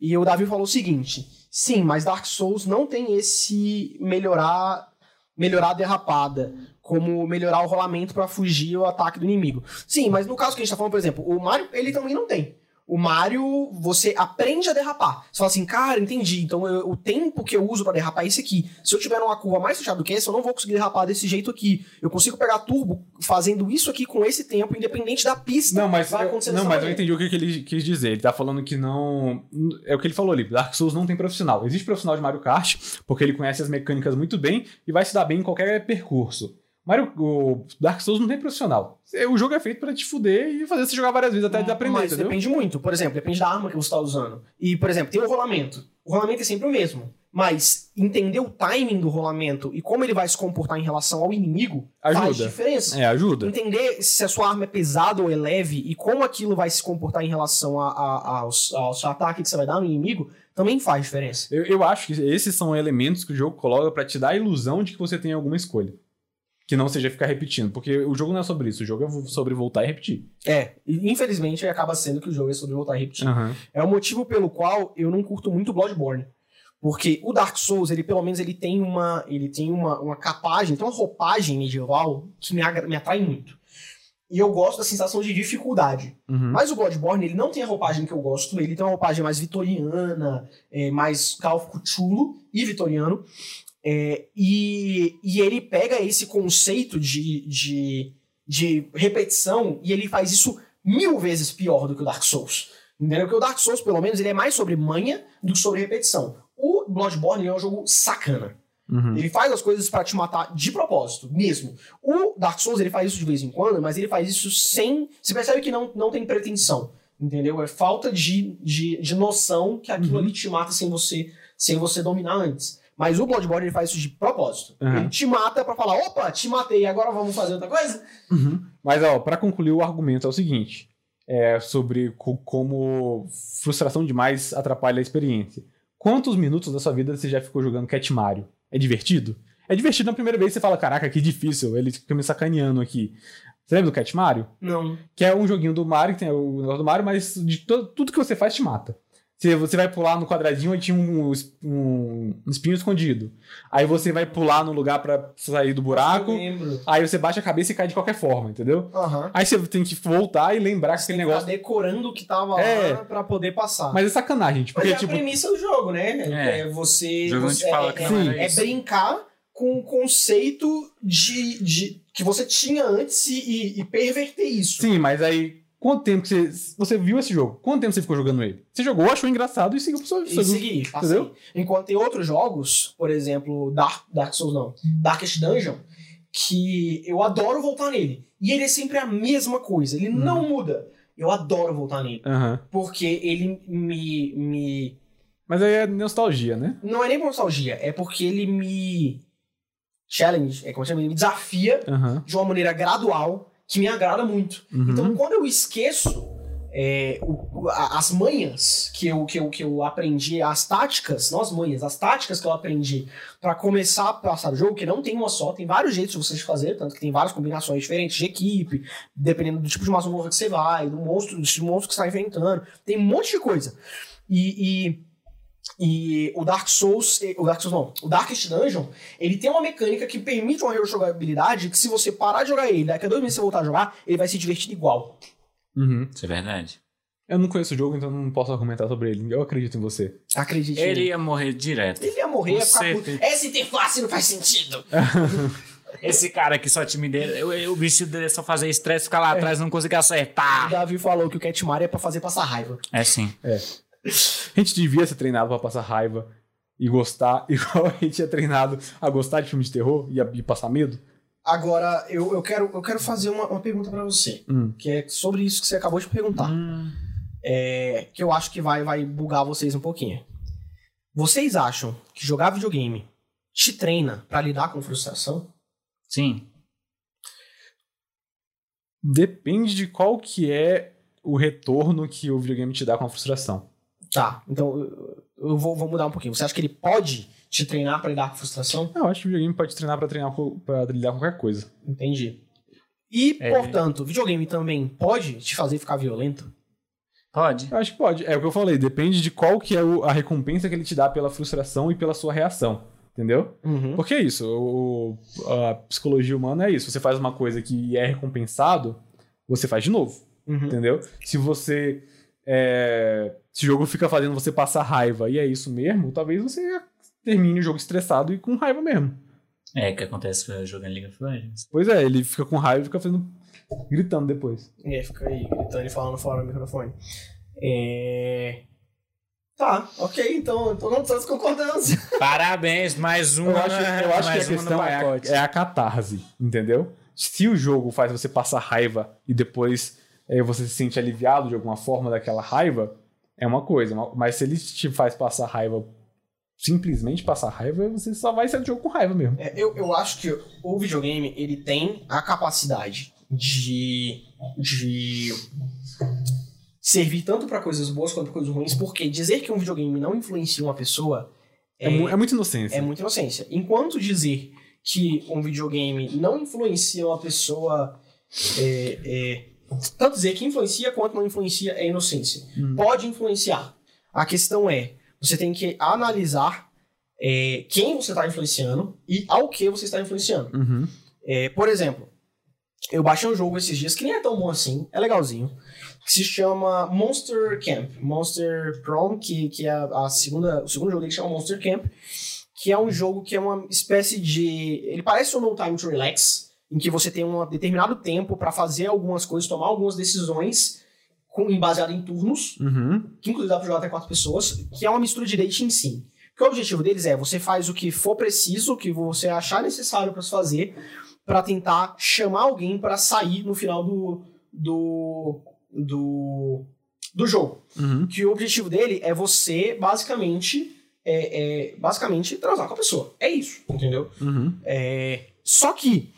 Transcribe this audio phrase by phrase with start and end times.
[0.00, 4.88] E o Davi falou o seguinte: sim, mas Dark Souls não tem esse melhorar
[5.36, 6.54] melhorar a derrapada,
[6.86, 9.62] como melhorar o rolamento pra fugir o ataque do inimigo.
[9.86, 12.14] Sim, mas no caso que a gente tá falando, por exemplo, o Mario, ele também
[12.14, 12.56] não tem.
[12.88, 15.24] O Mario, você aprende a derrapar.
[15.32, 16.44] Você fala assim, cara, entendi.
[16.44, 18.70] Então eu- o tempo que eu uso pra derrapar é esse aqui.
[18.84, 21.04] Se eu tiver numa curva mais fechada do que essa, eu não vou conseguir derrapar
[21.04, 21.84] desse jeito aqui.
[22.00, 25.80] Eu consigo pegar turbo fazendo isso aqui com esse tempo, independente da pista.
[25.80, 27.82] Não, mas, vai eu, acontecer não, dessa mas eu entendi o que, que ele quis
[27.82, 28.12] dizer.
[28.12, 29.42] Ele tá falando que não.
[29.84, 30.48] É o que ele falou ali.
[30.48, 31.66] Dark Souls não tem profissional.
[31.66, 35.12] Existe profissional de Mario Kart, porque ele conhece as mecânicas muito bem e vai se
[35.12, 36.56] dar bem em qualquer percurso.
[36.86, 39.00] Mario, o Dark Souls não tem profissional.
[39.28, 41.92] O jogo é feito pra te fuder e fazer você jogar várias vezes até aprender,
[41.94, 42.28] Mas entendeu?
[42.28, 42.78] depende muito.
[42.78, 44.42] Por exemplo, depende da arma que você está usando.
[44.60, 45.84] E, por exemplo, tem o rolamento.
[46.04, 47.12] O rolamento é sempre o mesmo.
[47.32, 51.32] Mas entender o timing do rolamento e como ele vai se comportar em relação ao
[51.34, 52.44] inimigo faz Ajuda.
[52.46, 52.98] diferença.
[52.98, 53.46] É, ajuda.
[53.48, 56.82] Entender se a sua arma é pesada ou é leve e como aquilo vai se
[56.82, 60.30] comportar em relação a- a- ao, ao seu ataque que você vai dar no inimigo
[60.54, 61.54] também faz diferença.
[61.54, 64.36] Eu, eu acho que esses são elementos que o jogo coloca pra te dar a
[64.36, 65.92] ilusão de que você tem alguma escolha.
[66.66, 67.70] Que não seja ficar repetindo.
[67.70, 68.82] Porque o jogo não é sobre isso.
[68.82, 70.24] O jogo é sobre voltar e repetir.
[70.44, 73.26] É, e infelizmente acaba sendo que o jogo é sobre voltar a repetir.
[73.28, 73.54] Aham.
[73.72, 76.26] É o motivo pelo qual eu não curto muito Bloodborne.
[76.80, 80.76] Porque o Dark Souls, ele pelo menos ele tem uma, ele tem uma, uma capagem,
[80.76, 83.56] tem uma roupagem medieval que me, agra- me atrai muito.
[84.28, 86.16] E eu gosto da sensação de dificuldade.
[86.28, 86.50] Uhum.
[86.50, 89.22] Mas o Bloodborne, ele não tem a roupagem que eu gosto, ele tem uma roupagem
[89.22, 93.24] mais vitoriana, é, mais Call of Cthulhu e vitoriano.
[93.88, 98.12] É, e, e ele pega esse conceito de, de,
[98.44, 102.72] de repetição e ele faz isso mil vezes pior do que o Dark Souls.
[103.00, 103.26] Entendeu?
[103.26, 106.36] Porque o Dark Souls, pelo menos, ele é mais sobre manha do que sobre repetição.
[106.56, 108.56] O Bloodborne é um jogo sacana.
[108.88, 109.16] Uhum.
[109.16, 111.76] Ele faz as coisas pra te matar de propósito, mesmo.
[112.02, 115.08] O Dark Souls, ele faz isso de vez em quando, mas ele faz isso sem...
[115.22, 117.62] Você percebe que não, não tem pretensão, entendeu?
[117.62, 120.24] É falta de, de, de noção que aquilo Uhum.
[120.24, 122.80] ali te mata sem você, sem você dominar antes.
[122.96, 124.74] Mas o Bloodborne, ele faz isso de propósito.
[124.80, 124.96] Uhum.
[124.96, 128.02] Ele te mata pra falar, opa, te matei, agora vamos fazer outra coisa?
[128.30, 128.62] Uhum.
[128.82, 130.88] Mas, ó, pra concluir o argumento é o seguinte:
[131.28, 133.26] é sobre co- como
[133.62, 135.62] frustração demais atrapalha a experiência.
[135.98, 138.48] Quantos minutos da sua vida você já ficou jogando Cat Mario?
[138.70, 139.36] É divertido?
[139.68, 143.14] É divertido na primeira vez você fala, caraca, que difícil, ele fica me sacaneando aqui.
[143.66, 144.46] Você lembra do Cat Mario?
[144.60, 144.96] Não.
[145.16, 148.12] Que é um joguinho do Mario, que tem o negócio do Mario, mas de tudo
[148.12, 148.96] que você faz te mata.
[149.38, 151.30] Você, você vai pular no quadradinho e tinha um,
[151.62, 153.30] um, um espinho escondido.
[153.70, 156.32] Aí você vai pular no lugar pra sair do buraco.
[156.86, 158.90] Aí você baixa a cabeça e cai de qualquer forma, entendeu?
[158.94, 159.30] Aham.
[159.34, 161.46] Aí você tem que voltar e lembrar que Você aquele que negócio.
[161.46, 162.92] ficar decorando o que tava É.
[162.94, 163.92] lá pra poder passar.
[163.92, 164.72] Mas é sacanagem, gente.
[164.74, 165.12] Mas Porque, é tipo.
[165.12, 166.18] a premissa do jogo, né?
[166.20, 166.60] É.
[166.60, 167.28] É, você.
[167.38, 168.56] Você- te fala é, que é, não é isso.
[168.56, 169.18] brincar
[169.52, 170.66] com o conceito
[171.02, 174.80] de, de que você tinha antes e, e- e perverter isso.
[174.80, 175.65] Sim, mas aí.
[175.78, 176.74] Quanto tempo que você.
[176.78, 177.60] Você viu esse jogo?
[177.62, 178.64] Quanto tempo você ficou jogando ele?
[178.72, 180.22] Você jogou, achou engraçado e seguiu pro seu.
[180.24, 181.06] E seu- seguir, assim.
[181.06, 181.34] entendeu?
[181.54, 185.74] Enquanto tem outros jogos, por exemplo, Dark, Dark Souls não, Darkest Dungeon,
[186.32, 188.26] que eu adoro voltar nele.
[188.40, 190.86] E ele é sempre a mesma coisa, ele não muda.
[191.16, 192.20] Eu adoro voltar nele.
[192.26, 192.60] Aham.
[192.70, 194.98] Porque ele me, me.
[195.48, 196.78] Mas aí é nostalgia, né?
[196.82, 199.20] Não é nem por nostalgia, é porque ele me.
[200.08, 201.00] Challenge, é como chama?
[201.00, 202.22] Ele me desafia Aham.
[202.24, 204.64] de uma maneira gradual que me agrada muito.
[204.72, 204.90] Uhum.
[204.90, 206.34] Então, quando eu esqueço
[206.78, 211.40] é, o- a- as manhas que eu, que, eu, que eu aprendi, as táticas, não
[211.40, 213.08] as manhas, as táticas que eu aprendi
[213.40, 216.18] pra começar a passar o jogo, que não tem uma só, tem vários jeitos de
[216.18, 220.28] você fazer, tanto que tem várias combinações diferentes de equipe, dependendo do tipo de masmorra
[220.28, 223.40] que você vai, do monstro, do monstro que você está enfrentando, tem um monte de
[223.40, 223.74] coisa.
[224.28, 225.05] E, e,
[225.78, 228.86] e o Dark Souls, o Dark Souls não, o Darkest Dungeon,
[229.18, 232.84] ele tem uma mecânica que permite uma rejogabilidade que se você parar de jogar ele,
[232.84, 235.18] daqui a dois meses você voltar a jogar, ele vai se divertir igual.
[235.76, 236.08] Uhum.
[236.14, 236.80] Isso é verdade.
[237.28, 239.34] Eu não conheço o jogo, então não posso argumentar sobre ele.
[239.34, 240.14] Eu acredito em você.
[240.34, 240.80] Acredite.
[240.80, 242.02] Ele ia morrer direto.
[242.02, 243.10] ele ia morrer, ia ficar puto.
[243.20, 244.84] Essa interface não faz sentido.
[246.02, 249.32] Esse cara que só timidez, o, o bicho dele é só fazer estresse, ficar lá
[249.32, 250.66] atrás não conseguir acertar.
[250.66, 252.78] O Davi falou que o Cat Mario é pra fazer passar raiva.
[252.92, 253.32] É sim.
[254.56, 256.28] A gente devia ser treinado pra passar raiva
[256.78, 260.30] e gostar, igual a gente é treinado a gostar de filme de terror e, a,
[260.32, 260.98] e passar medo.
[261.44, 264.72] Agora, eu, eu, quero, eu quero fazer uma, uma pergunta pra você, Hum.
[264.72, 266.50] que é sobre isso que você acabou de perguntar.
[267.44, 270.24] É, que eu acho que vai, vai bugar vocês um pouquinho.
[271.14, 273.08] Vocês acham que jogar videogame
[273.54, 275.52] te treina pra lidar com frustração?
[276.08, 276.46] Sim.
[279.02, 283.70] Depende de qual que é o retorno que o videogame te dá com a frustração.
[284.16, 284.78] Tá, então
[285.38, 286.34] eu, vou, vou mudar um pouquinho.
[286.34, 288.90] Você acha que ele pode te treinar pra lidar com frustração?
[288.94, 291.70] Eu acho que o videogame pode te treinar pra treinar pra lidar com qualquer coisa.
[291.86, 292.40] Entendi.
[293.12, 293.50] E, É.
[293.50, 296.50] portanto, videogame também pode te fazer ficar violento?
[297.32, 297.68] Pode.
[297.70, 298.24] Eu acho que pode.
[298.24, 300.84] É o que eu falei, depende de qual que é o- a recompensa que ele
[300.84, 302.84] te dá pela frustração e pela sua reação.
[303.12, 303.56] Entendeu?
[303.64, 303.94] Uhum.
[303.96, 305.18] Porque é isso, o-
[305.70, 306.90] a psicologia humana é isso.
[306.90, 308.96] Você faz uma coisa que é recompensado,
[309.48, 310.18] você faz de novo.
[310.46, 310.66] Uhum.
[310.66, 311.00] Entendeu?
[311.24, 312.02] Se você.
[312.46, 316.80] É, se o jogo fica fazendo você passar raiva e é isso mesmo, talvez você
[317.24, 319.18] termine o jogo estressado e com raiva mesmo.
[319.74, 321.68] É o que acontece jogando League of Legends.
[321.70, 323.26] Pois é, ele fica com raiva e fica fazendo.
[323.90, 324.72] gritando depois.
[324.84, 326.92] É, fica aí gritando e falando fora do microfone.
[327.60, 328.62] É...
[329.56, 331.80] Tá, ok, então, então não estamos concordando.
[332.18, 333.52] Parabéns, mais uma.
[333.52, 336.92] Eu acho, eu acho que a questão é a, é a catarse, entendeu?
[337.14, 339.98] Se o jogo faz você passar raiva e depois
[340.44, 342.96] você se sente aliviado de alguma forma daquela raiva,
[343.38, 343.94] é uma coisa.
[344.14, 345.84] Mas se ele te faz passar raiva,
[346.56, 349.36] simplesmente passar raiva, você só vai sair do jogo com raiva mesmo.
[349.38, 354.22] É, eu, eu acho que o videogame, ele tem a capacidade de...
[354.58, 355.32] de
[356.80, 360.14] servir tanto pra coisas boas quanto pra coisas ruins, porque dizer que um videogame não
[360.14, 361.32] influencia uma pessoa
[361.78, 362.76] É, mu- é muita inocência.
[362.76, 363.46] é muita inocência.
[363.50, 364.52] Enquanto dizer
[364.84, 368.00] que um videogame não influencia uma pessoa.
[368.58, 369.55] É, é,
[369.98, 372.42] tanto dizer que influencia quanto não influencia é inocência.
[372.56, 372.76] Hum.
[372.76, 373.76] Pode influenciar.
[374.12, 376.70] A questão é: você tem que analisar
[377.20, 380.56] é, quem você está influenciando e ao que você está influenciando.
[380.56, 380.86] Uhum.
[381.24, 382.08] É, por exemplo,
[382.92, 385.50] eu baixei um jogo esses dias que nem é tão bom assim, é legalzinho,
[386.04, 391.00] que se chama Monster Camp, Monster Prom, que, que é a, segunda, o segundo jogo
[391.00, 391.86] dele que chama Monster Camp,
[392.54, 395.88] que é um jogo que é uma espécie de, ele parece um No Time to
[395.88, 400.84] Relax, em que você tem um determinado tempo para fazer algumas coisas, tomar algumas decisões
[401.28, 403.02] com, em- baseado em turnos, Uhum.
[403.20, 406.06] que inclusive dá pra jogar até quatro pessoas, que é uma mistura de dating sim.
[406.30, 409.62] Porque o objetivo deles é você faz o que for preciso, o que você achar
[409.62, 410.74] necessário se fazer,
[411.24, 415.40] pra tentar chamar alguém pra sair no final do do
[415.72, 416.64] do,
[417.14, 417.62] do jogo.
[417.78, 418.06] Uhum.
[418.06, 420.72] Que o objetivo dele é você basicamente
[421.04, 423.14] é, é, basicamente transar com a pessoa.
[423.20, 424.10] É isso, entendeu?
[424.20, 424.54] Uhum.
[424.64, 426.12] É, só que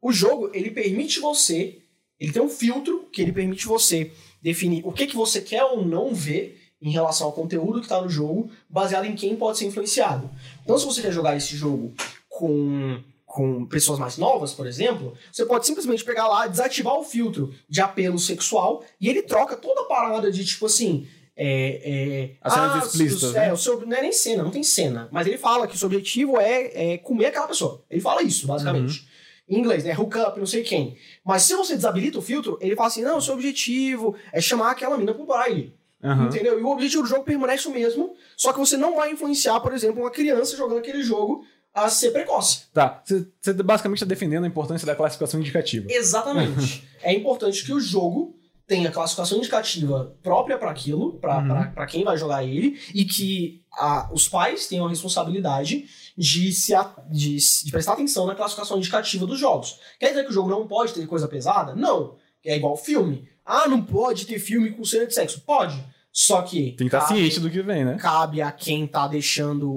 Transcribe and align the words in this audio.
o 0.00 0.12
jogo, 0.12 0.50
ele 0.52 0.70
permite 0.70 1.20
você, 1.20 1.78
ele 2.18 2.32
tem 2.32 2.42
um 2.42 2.48
filtro 2.48 3.08
que 3.12 3.22
ele 3.22 3.32
permite 3.32 3.66
você 3.66 4.10
definir 4.42 4.86
o 4.86 4.92
que, 4.92 5.06
que 5.06 5.16
você 5.16 5.40
quer 5.40 5.64
ou 5.64 5.84
não 5.84 6.14
ver 6.14 6.58
em 6.80 6.90
relação 6.90 7.26
ao 7.26 7.32
conteúdo 7.32 7.80
que 7.80 7.86
está 7.86 8.00
no 8.00 8.08
jogo, 8.08 8.50
baseado 8.68 9.04
em 9.04 9.14
quem 9.14 9.36
pode 9.36 9.58
ser 9.58 9.66
influenciado. 9.66 10.30
Então, 10.62 10.78
se 10.78 10.86
você 10.86 11.02
quer 11.02 11.12
jogar 11.12 11.36
esse 11.36 11.56
jogo 11.56 11.92
com, 12.28 13.02
com 13.26 13.66
pessoas 13.66 13.98
mais 13.98 14.16
novas, 14.16 14.52
por 14.52 14.66
exemplo, 14.66 15.14
você 15.32 15.44
pode 15.44 15.66
simplesmente 15.66 16.04
pegar 16.04 16.28
lá, 16.28 16.46
desativar 16.46 16.94
o 16.94 17.04
filtro 17.04 17.52
de 17.68 17.80
apelo 17.80 18.18
sexual 18.18 18.84
e 19.00 19.08
ele 19.08 19.22
troca 19.22 19.56
toda 19.56 19.82
a 19.82 19.84
parada 19.84 20.30
de 20.30 20.44
tipo 20.44 20.66
assim. 20.66 21.06
É, 21.40 21.80
é, 21.84 22.30
As 22.40 22.52
cenas 22.52 22.74
ah, 22.74 22.78
explícitas, 22.78 23.32
né? 23.32 23.48
É, 23.48 23.52
o 23.52 23.56
seu, 23.56 23.86
não 23.86 23.96
é 23.96 24.02
nem 24.02 24.10
cena, 24.10 24.42
não 24.42 24.50
tem 24.50 24.64
cena. 24.64 25.08
Mas 25.12 25.24
ele 25.24 25.38
fala 25.38 25.68
que 25.68 25.76
o 25.76 25.78
seu 25.78 25.86
objetivo 25.86 26.36
é, 26.40 26.94
é 26.94 26.98
comer 26.98 27.26
aquela 27.26 27.46
pessoa. 27.46 27.84
Ele 27.88 28.00
fala 28.00 28.22
isso, 28.22 28.44
basicamente. 28.44 29.00
Uhum. 29.00 29.06
Em 29.48 29.58
inglês, 29.58 29.84
né? 29.84 29.94
Hook 29.98 30.16
up, 30.18 30.38
não 30.38 30.46
sei 30.46 30.62
quem. 30.62 30.96
Mas 31.24 31.42
se 31.42 31.54
você 31.54 31.74
desabilita 31.74 32.18
o 32.18 32.22
filtro, 32.22 32.58
ele 32.60 32.76
fala 32.76 32.88
assim: 32.88 33.02
não, 33.02 33.18
o 33.18 33.22
seu 33.22 33.34
objetivo 33.34 34.14
é 34.32 34.40
chamar 34.40 34.72
aquela 34.72 34.98
mina 34.98 35.14
pro 35.14 35.24
baile. 35.24 35.74
Aham. 36.02 36.26
Entendeu? 36.26 36.58
E 36.58 36.62
o 36.62 36.68
objetivo 36.68 37.02
do 37.02 37.08
jogo 37.08 37.24
permanece 37.24 37.66
o 37.66 37.72
mesmo, 37.72 38.14
só 38.36 38.52
que 38.52 38.58
você 38.58 38.76
não 38.76 38.94
vai 38.94 39.10
influenciar, 39.10 39.58
por 39.60 39.72
exemplo, 39.72 40.00
uma 40.00 40.10
criança 40.10 40.56
jogando 40.56 40.78
aquele 40.78 41.02
jogo 41.02 41.44
a 41.74 41.88
ser 41.88 42.10
precoce. 42.10 42.62
Tá, 42.72 43.02
você 43.04 43.52
basicamente 43.52 43.98
está 43.98 44.06
defendendo 44.06 44.44
a 44.44 44.48
importância 44.48 44.86
da 44.86 44.94
classificação 44.94 45.40
indicativa. 45.40 45.86
Exatamente. 45.90 46.86
é 47.02 47.12
importante 47.12 47.64
que 47.64 47.72
o 47.72 47.80
jogo 47.80 48.37
tenha 48.68 48.90
classificação 48.92 49.38
indicativa 49.38 50.14
própria 50.22 50.58
para 50.58 50.70
aquilo, 50.70 51.14
para 51.18 51.72
Uhum. 51.80 51.86
quem 51.86 52.04
vai 52.04 52.16
jogar 52.18 52.44
ele, 52.44 52.78
e 52.94 53.04
que 53.04 53.62
a- 53.72 54.10
os 54.12 54.28
pais 54.28 54.68
tenham 54.68 54.84
a 54.86 54.88
responsabilidade 54.90 55.86
de, 56.16 56.52
se 56.52 56.74
a- 56.74 56.94
de, 57.10 57.36
de 57.38 57.70
prestar 57.72 57.94
atenção 57.94 58.26
na 58.26 58.34
classificação 58.34 58.76
indicativa 58.76 59.26
dos 59.26 59.40
jogos. 59.40 59.80
Quer 59.98 60.10
dizer 60.10 60.24
que 60.24 60.30
o 60.30 60.34
jogo 60.34 60.50
não 60.50 60.68
pode 60.68 60.92
ter 60.92 61.06
coisa 61.06 61.26
pesada? 61.26 61.74
Não. 61.74 62.16
É 62.44 62.56
igual 62.56 62.76
filme. 62.76 63.26
Ah, 63.44 63.66
não 63.66 63.82
pode 63.82 64.26
ter 64.26 64.38
filme 64.38 64.70
com 64.70 64.84
cena 64.84 65.06
de 65.06 65.14
sexo. 65.14 65.40
Pode. 65.40 65.82
Só 66.12 66.42
que. 66.42 66.72
Tem 66.72 66.76
que 66.76 66.84
estar 66.86 67.00
cabe- 67.00 67.20
ciente 67.20 67.40
do 67.40 67.50
que 67.50 67.62
vem, 67.62 67.84
né? 67.84 67.96
cabe 67.98 68.42
a 68.42 68.52
quem 68.52 68.86
tá 68.86 69.08
deixando 69.08 69.70
o, 69.70 69.74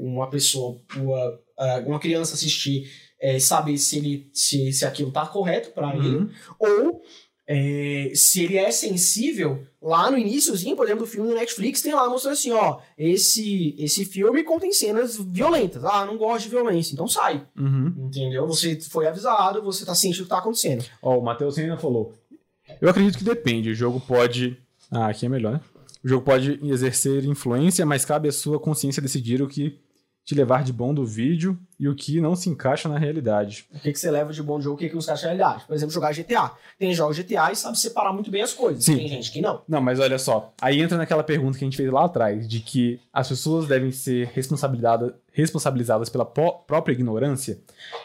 o- 0.00 0.06
uma 0.14 0.28
pessoa, 0.28 0.80
uma, 0.96 1.38
ah, 1.58 1.82
uma 1.86 1.98
criança 2.00 2.34
assistir, 2.34 2.90
é, 3.20 3.38
saber 3.38 3.76
se, 3.78 3.98
ele, 3.98 4.30
se, 4.32 4.72
se 4.72 4.84
aquilo 4.84 5.10
tá 5.12 5.26
correto 5.26 5.70
para 5.70 5.94
ele, 5.96 6.16
Uhum. 6.16 6.30
ou 6.58 7.02
é, 7.50 8.12
se 8.14 8.44
ele 8.44 8.58
é 8.58 8.70
sensível, 8.70 9.64
lá 9.80 10.10
no 10.10 10.18
iníciozinho, 10.18 10.76
por 10.76 10.84
exemplo, 10.84 11.06
do 11.06 11.10
filme 11.10 11.30
do 11.30 11.34
Netflix, 11.34 11.80
tem 11.80 11.94
lá 11.94 12.06
mostrando 12.06 12.34
assim, 12.34 12.52
ó, 12.52 12.78
esse, 12.98 13.74
esse 13.78 14.04
filme 14.04 14.44
contém 14.44 14.70
cenas 14.70 15.16
violentas. 15.16 15.82
Ah, 15.82 16.04
não 16.04 16.18
gosto 16.18 16.44
de 16.44 16.50
violência, 16.50 16.92
então 16.92 17.08
sai. 17.08 17.46
Uhum. 17.56 17.94
Entendeu? 17.96 18.46
Você 18.46 18.78
foi 18.82 19.06
avisado, 19.06 19.62
você 19.62 19.86
tá 19.86 19.94
ciente 19.94 20.18
do 20.18 20.24
que 20.24 20.28
tá 20.28 20.38
acontecendo. 20.38 20.84
Ó, 21.00 21.18
o 21.18 21.24
Matheus 21.24 21.56
ainda 21.56 21.78
falou. 21.78 22.12
Eu 22.82 22.90
acredito 22.90 23.16
que 23.16 23.24
depende. 23.24 23.70
O 23.70 23.74
jogo 23.74 23.98
pode. 23.98 24.58
Ah, 24.90 25.06
aqui 25.06 25.24
é 25.24 25.28
melhor, 25.30 25.54
né? 25.54 25.60
O 26.04 26.08
jogo 26.08 26.24
pode 26.24 26.60
exercer 26.62 27.24
influência, 27.24 27.86
mas 27.86 28.04
cabe 28.04 28.28
à 28.28 28.32
sua 28.32 28.60
consciência 28.60 29.02
decidir 29.02 29.40
o 29.40 29.48
que 29.48 29.78
te 30.28 30.34
levar 30.34 30.62
de 30.62 30.74
bom 30.74 30.92
do 30.92 31.06
vídeo 31.06 31.58
e 31.80 31.88
o 31.88 31.94
que 31.94 32.20
não 32.20 32.36
se 32.36 32.50
encaixa 32.50 32.86
na 32.86 32.98
realidade. 32.98 33.66
O 33.74 33.80
que, 33.80 33.90
que 33.90 33.98
você 33.98 34.10
leva 34.10 34.30
de 34.30 34.42
bom 34.42 34.60
jogo, 34.60 34.76
o 34.76 34.78
que, 34.78 34.90
que 34.90 34.94
os 34.94 35.06
caras 35.06 35.20
acham 35.20 35.34
realidade. 35.34 35.64
Por 35.64 35.74
exemplo, 35.74 35.94
jogar 35.94 36.12
GTA. 36.12 36.50
Tem 36.78 36.92
jogos 36.92 37.18
GTA 37.18 37.50
e 37.50 37.56
sabe 37.56 37.78
separar 37.78 38.12
muito 38.12 38.30
bem 38.30 38.42
as 38.42 38.52
coisas. 38.52 38.84
Sim. 38.84 38.98
Tem 38.98 39.08
gente 39.08 39.32
que 39.32 39.40
não. 39.40 39.62
Não, 39.66 39.80
mas 39.80 39.98
olha 39.98 40.18
só. 40.18 40.52
Aí 40.60 40.82
entra 40.82 40.98
naquela 40.98 41.24
pergunta 41.24 41.56
que 41.56 41.64
a 41.64 41.66
gente 41.66 41.78
fez 41.78 41.90
lá 41.90 42.04
atrás, 42.04 42.46
de 42.46 42.60
que 42.60 43.00
as 43.10 43.26
pessoas 43.26 43.66
devem 43.66 43.90
ser 43.90 44.26
responsabilizadas, 44.34 45.14
responsabilizadas 45.32 46.10
pela 46.10 46.26
própria 46.26 46.92
ignorância. 46.92 47.58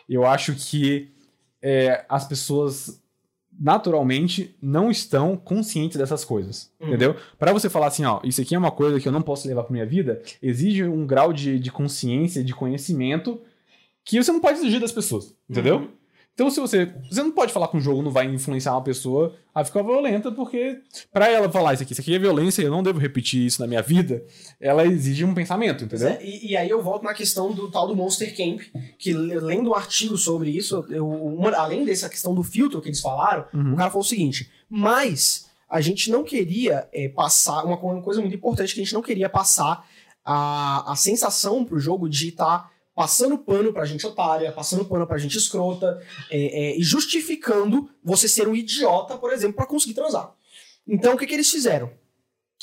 Eu 0.08 0.26
acho 0.26 0.56
que 0.56 1.12
é, 1.62 2.06
as 2.08 2.26
pessoas 2.26 3.03
naturalmente 3.60 4.56
não 4.62 4.90
estão 4.92 5.36
conscientes 5.38 5.98
dessas 5.98 6.26
coisas, 6.26 6.72
Uhum. 6.80 6.88
entendeu? 6.90 7.16
Para 7.38 7.54
você 7.54 7.70
falar 7.70 7.88
assim, 7.88 8.06
ó, 8.06 8.20
isso 8.24 8.42
aqui 8.42 8.56
é 8.56 8.58
uma 8.58 8.72
coisa 8.72 9.00
que 9.00 9.08
eu 9.08 9.12
não 9.12 9.22
posso 9.22 9.48
levar 9.48 9.64
para 9.64 9.72
minha 9.72 9.86
vida, 9.86 10.22
exige 10.42 10.84
um 10.84 11.06
grau 11.06 11.32
de, 11.32 11.60
de 11.60 11.72
consciência, 11.72 12.44
de 12.44 12.54
conhecimento 12.54 13.40
que 14.06 14.22
você 14.22 14.32
não 14.32 14.40
pode 14.42 14.60
exigir 14.60 14.80
das 14.82 14.92
pessoas, 14.92 15.36
entendeu? 15.50 15.78
Uhum. 15.78 15.88
Então, 16.34 16.50
se 16.50 16.60
você. 16.60 16.92
Você 17.12 17.22
não 17.22 17.32
pode 17.32 17.54
falar 17.54 17.68
que 17.68 17.78
um 17.78 17.82
jogo 17.82 18.02
não 18.02 18.10
vai 18.10 18.26
influenciar 18.26 18.72
uma 18.74 18.84
pessoa 18.84 19.36
a 19.54 19.64
ficar 19.64 19.84
violenta, 19.84 20.32
porque 20.32 20.80
pra 21.12 21.28
ela 21.30 21.48
falar 21.48 21.76
isso 21.76 21.84
aqui, 21.84 21.92
isso 21.94 22.02
aqui 22.02 22.16
é 22.16 22.18
violência, 22.18 22.64
eu 22.64 22.72
não 22.72 22.82
devo 22.82 22.98
repetir 23.00 23.46
isso 23.46 23.62
na 23.62 23.68
minha 23.68 23.84
vida, 23.84 24.24
ela 24.60 24.84
exige 24.84 25.24
um 25.24 25.34
pensamento, 25.36 25.84
entendeu? 25.84 26.08
É, 26.08 26.26
E, 26.26 26.52
e 26.52 26.58
aí 26.58 26.68
eu 26.68 26.82
volto 26.82 27.04
na 27.04 27.14
questão 27.14 27.52
do 27.52 27.70
tal 27.70 27.88
do 27.88 27.96
Monster 27.96 28.36
Camp, 28.36 28.62
que 28.98 29.14
le- 29.14 29.40
lendo 29.40 29.70
um 29.70 29.76
artigo 29.76 30.18
sobre 30.18 30.50
isso, 30.50 30.84
eu- 30.90 31.08
uma- 31.08 31.52
além 31.56 31.86
dessa 31.86 32.10
questão 32.10 32.34
do 32.34 32.42
filtro 32.42 32.82
que 32.82 32.88
eles 32.90 33.00
falaram, 33.00 33.46
Uhum. 33.54 33.74
o 33.74 33.78
cara 33.78 33.92
falou 33.92 34.04
o 34.04 34.08
seguinte, 34.08 34.50
mas 34.68 35.46
a 35.70 35.82
gente 35.82 36.10
não 36.10 36.24
queria 36.24 36.88
é, 36.92 37.08
passar, 37.10 37.64
uma, 37.64 37.78
uma 37.78 38.02
coisa 38.02 38.22
muito 38.22 38.36
importante, 38.36 38.74
que 38.74 38.82
a 38.82 38.84
gente 38.84 38.94
não 38.96 39.04
queria 39.04 39.30
passar 39.30 39.88
a, 40.26 40.92
a 40.92 40.96
sensação 40.96 41.64
pro 41.64 41.80
jogo 41.80 42.10
de 42.10 42.30
estar 42.30 42.72
passando 42.96 43.38
pano 43.38 43.74
pra 43.74 43.86
gente 43.86 44.06
otária, 44.06 44.52
passando 44.52 44.86
pano 44.86 45.08
pra 45.08 45.18
gente 45.18 45.38
escrota, 45.38 46.00
é, 46.30 46.38
é, 46.74 46.78
e 46.78 46.84
justificando 46.84 47.90
você 48.04 48.28
ser 48.28 48.48
um 48.48 48.56
idiota, 48.56 49.18
por 49.18 49.34
exemplo, 49.34 49.56
pra 49.56 49.66
conseguir 49.66 49.94
transar. 49.96 50.34
Então, 50.88 51.14
o 51.16 51.18
que, 51.18 51.26
que 51.26 51.34
eles 51.34 51.50
fizeram? 51.50 51.92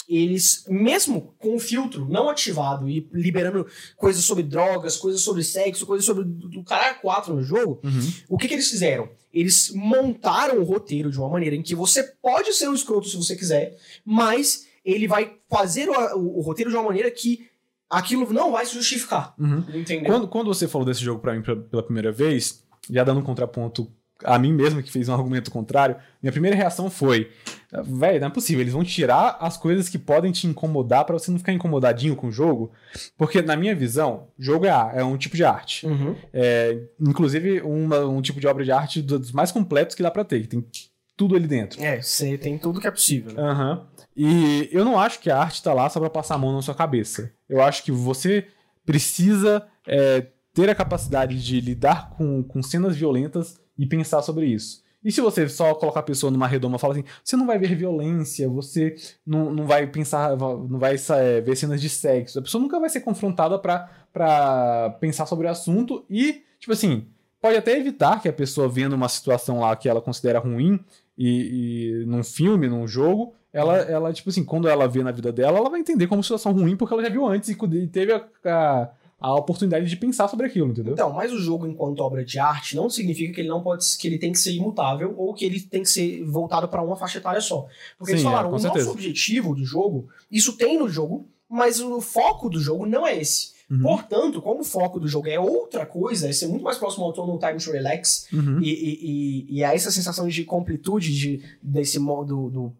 Eles, 0.08 0.64
mesmo 0.68 1.34
com 1.38 1.54
o 1.54 1.60
filtro 1.60 2.08
não 2.08 2.28
ativado 2.28 2.88
e 2.88 3.08
liberando 3.12 3.66
coisas 3.96 4.24
sobre 4.24 4.42
drogas, 4.42 4.96
coisas 4.96 5.20
sobre 5.20 5.44
sexo, 5.44 5.86
coisas 5.86 6.04
sobre 6.04 6.24
do 6.24 6.48
do 6.48 6.64
caralho 6.64 6.98
4 7.00 7.32
no 7.34 7.42
jogo, 7.42 7.80
Uhum. 7.84 8.12
o 8.28 8.36
que, 8.36 8.48
que 8.48 8.54
eles 8.54 8.68
fizeram? 8.68 9.08
Eles 9.32 9.70
montaram 9.72 10.58
o 10.58 10.64
roteiro 10.64 11.10
de 11.12 11.18
uma 11.18 11.28
maneira 11.28 11.54
em 11.54 11.62
que 11.62 11.76
você 11.76 12.02
pode 12.02 12.52
ser 12.54 12.68
um 12.68 12.74
escroto 12.74 13.08
se 13.08 13.16
você 13.16 13.36
quiser, 13.36 13.76
mas 14.04 14.66
ele 14.84 15.06
vai 15.06 15.36
fazer 15.48 15.88
o, 15.88 15.92
o- 16.16 16.38
o 16.38 16.40
roteiro 16.40 16.70
de 16.70 16.76
uma 16.76 16.84
maneira 16.86 17.10
que 17.10 17.48
aquilo 17.90 18.32
não 18.32 18.52
vai 18.52 18.64
se 18.64 18.74
justificar. 18.74 19.34
Uhum. 19.38 19.64
Entendeu? 19.74 20.06
Quando, 20.12 20.28
quando 20.28 20.46
você 20.46 20.68
falou 20.68 20.86
desse 20.86 21.02
jogo 21.02 21.20
pra 21.20 21.34
mim 21.34 21.42
pela- 21.42 21.60
pela 21.60 21.82
primeira 21.82 22.12
vez, 22.12 22.62
já 22.88 23.02
dando 23.04 23.20
um 23.20 23.24
contraponto 23.24 23.90
a 24.22 24.38
mim 24.38 24.52
mesmo, 24.52 24.82
que 24.82 24.92
fez 24.92 25.08
um 25.08 25.14
argumento 25.14 25.50
contrário, 25.50 25.96
minha 26.22 26.30
primeira 26.30 26.54
reação 26.54 26.90
foi: 26.90 27.30
velho, 27.84 28.20
não 28.20 28.26
é 28.26 28.30
possível, 28.30 28.60
eles 28.60 28.74
vão 28.74 28.84
tirar 28.84 29.38
as 29.40 29.56
coisas 29.56 29.88
que 29.88 29.98
podem 29.98 30.30
te 30.30 30.46
incomodar 30.46 31.04
pra 31.06 31.18
você 31.18 31.30
não 31.30 31.38
ficar 31.38 31.52
incomodadinho 31.54 32.14
com 32.14 32.28
o 32.28 32.32
jogo. 32.32 32.70
Porque, 33.16 33.40
na 33.40 33.56
minha 33.56 33.74
visão, 33.74 34.28
jogo 34.38 34.66
é, 34.66 34.70
é 34.96 35.02
um 35.02 35.16
tipo 35.16 35.36
de 35.36 35.44
arte. 35.44 35.86
Uhum. 35.86 36.14
É, 36.34 36.78
inclusive, 37.00 37.62
uma- 37.62 38.06
um 38.06 38.20
tipo 38.20 38.38
de 38.40 38.46
obra 38.46 38.62
de 38.62 38.70
arte 38.72 39.00
dos 39.00 39.32
mais 39.32 39.50
completos 39.50 39.94
que 39.96 40.02
dá 40.02 40.10
pra 40.10 40.22
ter, 40.24 40.42
que 40.42 40.48
tem 40.48 40.64
tudo 41.16 41.34
ali 41.36 41.46
dentro. 41.46 41.82
É, 41.82 42.00
você 42.00 42.36
tem 42.38 42.56
tudo 42.58 42.80
que 42.80 42.86
é 42.86 42.90
possível. 42.90 43.32
né? 43.34 43.42
Aham. 43.42 43.86
E 44.22 44.68
eu 44.70 44.84
não 44.84 45.00
acho 45.00 45.18
que 45.18 45.30
a 45.30 45.38
arte 45.38 45.62
tá 45.62 45.72
lá 45.72 45.88
só 45.88 45.98
pra 45.98 46.10
passar 46.10 46.34
a 46.34 46.38
mão 46.38 46.52
na 46.52 46.60
sua 46.60 46.74
cabeça. 46.74 47.32
Eu 47.48 47.62
acho 47.62 47.82
que 47.82 47.90
você 47.90 48.46
precisa 48.84 49.66
é, 49.86 50.26
ter 50.52 50.68
a 50.68 50.74
capacidade 50.74 51.42
de 51.42 51.58
lidar 51.58 52.10
com, 52.10 52.42
com 52.42 52.62
cenas 52.62 52.94
violentas 52.94 53.58
e 53.78 53.86
pensar 53.86 54.20
sobre 54.20 54.44
isso. 54.44 54.84
E 55.02 55.10
se 55.10 55.22
você 55.22 55.48
só 55.48 55.72
colocar 55.72 56.00
a 56.00 56.02
pessoa 56.02 56.30
numa 56.30 56.46
redoma 56.46 56.76
e 56.76 56.78
falar 56.78 56.92
assim, 56.92 57.04
você 57.24 57.34
não 57.34 57.46
vai 57.46 57.58
ver 57.58 57.74
violência, 57.74 58.46
você 58.46 58.94
não, 59.26 59.54
não 59.54 59.66
vai 59.66 59.86
pensar, 59.86 60.36
não 60.36 60.78
vai 60.78 60.96
é, 60.96 61.40
ver 61.40 61.56
cenas 61.56 61.80
de 61.80 61.88
sexo, 61.88 62.40
a 62.40 62.42
pessoa 62.42 62.60
nunca 62.60 62.78
vai 62.78 62.90
ser 62.90 63.00
confrontada 63.00 63.58
pra 63.58 64.98
pensar 65.00 65.24
sobre 65.24 65.46
o 65.46 65.50
assunto 65.50 66.04
e, 66.10 66.42
tipo 66.58 66.74
assim, 66.74 67.06
pode 67.40 67.56
até 67.56 67.74
evitar 67.74 68.20
que 68.20 68.28
a 68.28 68.32
pessoa 68.34 68.68
vendo 68.68 68.92
uma 68.92 69.08
situação 69.08 69.60
lá 69.60 69.74
que 69.74 69.88
ela 69.88 70.02
considera 70.02 70.38
ruim 70.38 70.78
e, 71.22 72.00
e 72.02 72.06
num 72.06 72.24
filme, 72.24 72.66
num 72.66 72.88
jogo, 72.88 73.34
ela, 73.52 73.76
ela, 73.76 74.10
tipo 74.10 74.30
assim, 74.30 74.42
quando 74.42 74.66
ela 74.66 74.88
vê 74.88 75.02
na 75.02 75.12
vida 75.12 75.30
dela, 75.30 75.58
ela 75.58 75.68
vai 75.68 75.78
entender 75.78 76.06
como 76.06 76.22
situação 76.22 76.50
ruim 76.52 76.76
porque 76.76 76.94
ela 76.94 77.02
já 77.02 77.10
viu 77.10 77.26
antes 77.26 77.50
e 77.50 77.86
teve 77.88 78.14
a, 78.14 78.24
a, 78.42 78.90
a 79.20 79.34
oportunidade 79.34 79.84
de 79.86 79.96
pensar 79.98 80.28
sobre 80.28 80.46
aquilo, 80.46 80.70
entendeu? 80.70 80.94
Então, 80.94 81.12
mas 81.12 81.30
o 81.30 81.38
jogo 81.38 81.66
enquanto 81.66 82.00
obra 82.00 82.24
de 82.24 82.38
arte 82.38 82.74
não 82.74 82.88
significa 82.88 83.34
que 83.34 83.40
ele 83.42 83.50
não 83.50 83.62
pode, 83.62 83.84
que 83.98 84.06
ele 84.06 84.16
tem 84.16 84.32
que 84.32 84.38
ser 84.38 84.52
imutável 84.52 85.14
ou 85.18 85.34
que 85.34 85.44
ele 85.44 85.60
tem 85.60 85.82
que 85.82 85.90
ser 85.90 86.24
voltado 86.24 86.68
para 86.68 86.80
uma 86.80 86.96
faixa 86.96 87.18
etária 87.18 87.42
só. 87.42 87.66
Porque 87.98 88.12
eles 88.12 88.22
Sim, 88.22 88.28
é, 88.28 88.30
falaram, 88.30 88.48
com 88.48 88.56
o 88.56 88.58
certeza. 88.58 88.86
nosso 88.86 88.96
objetivo 88.96 89.54
do 89.54 89.64
jogo, 89.64 90.08
isso 90.30 90.56
tem 90.56 90.78
no 90.78 90.88
jogo, 90.88 91.28
mas 91.46 91.80
o 91.80 92.00
foco 92.00 92.48
do 92.48 92.58
jogo 92.58 92.86
não 92.86 93.06
é 93.06 93.18
esse. 93.18 93.59
Uhum. 93.70 93.82
Portanto, 93.82 94.42
como 94.42 94.60
o 94.62 94.64
foco 94.64 94.98
do 94.98 95.06
jogo 95.06 95.28
é 95.28 95.38
outra 95.38 95.86
coisa, 95.86 96.28
é 96.28 96.32
ser 96.32 96.48
muito 96.48 96.64
mais 96.64 96.76
próximo 96.76 97.04
ao 97.04 97.12
Tono 97.12 97.38
Time 97.38 97.58
to 97.58 97.70
Relax, 97.70 98.26
Uhum. 98.32 98.60
e, 98.60 98.68
e, 98.70 98.98
e, 99.52 99.58
e 99.58 99.64
a 99.64 99.72
essa 99.74 99.90
sensação 99.92 100.26
de 100.26 100.42
completude 100.44 101.14
de, 101.16 101.42
desse 101.62 101.98
mo- 101.98 102.24
do, 102.24 102.50
do, 102.50 102.72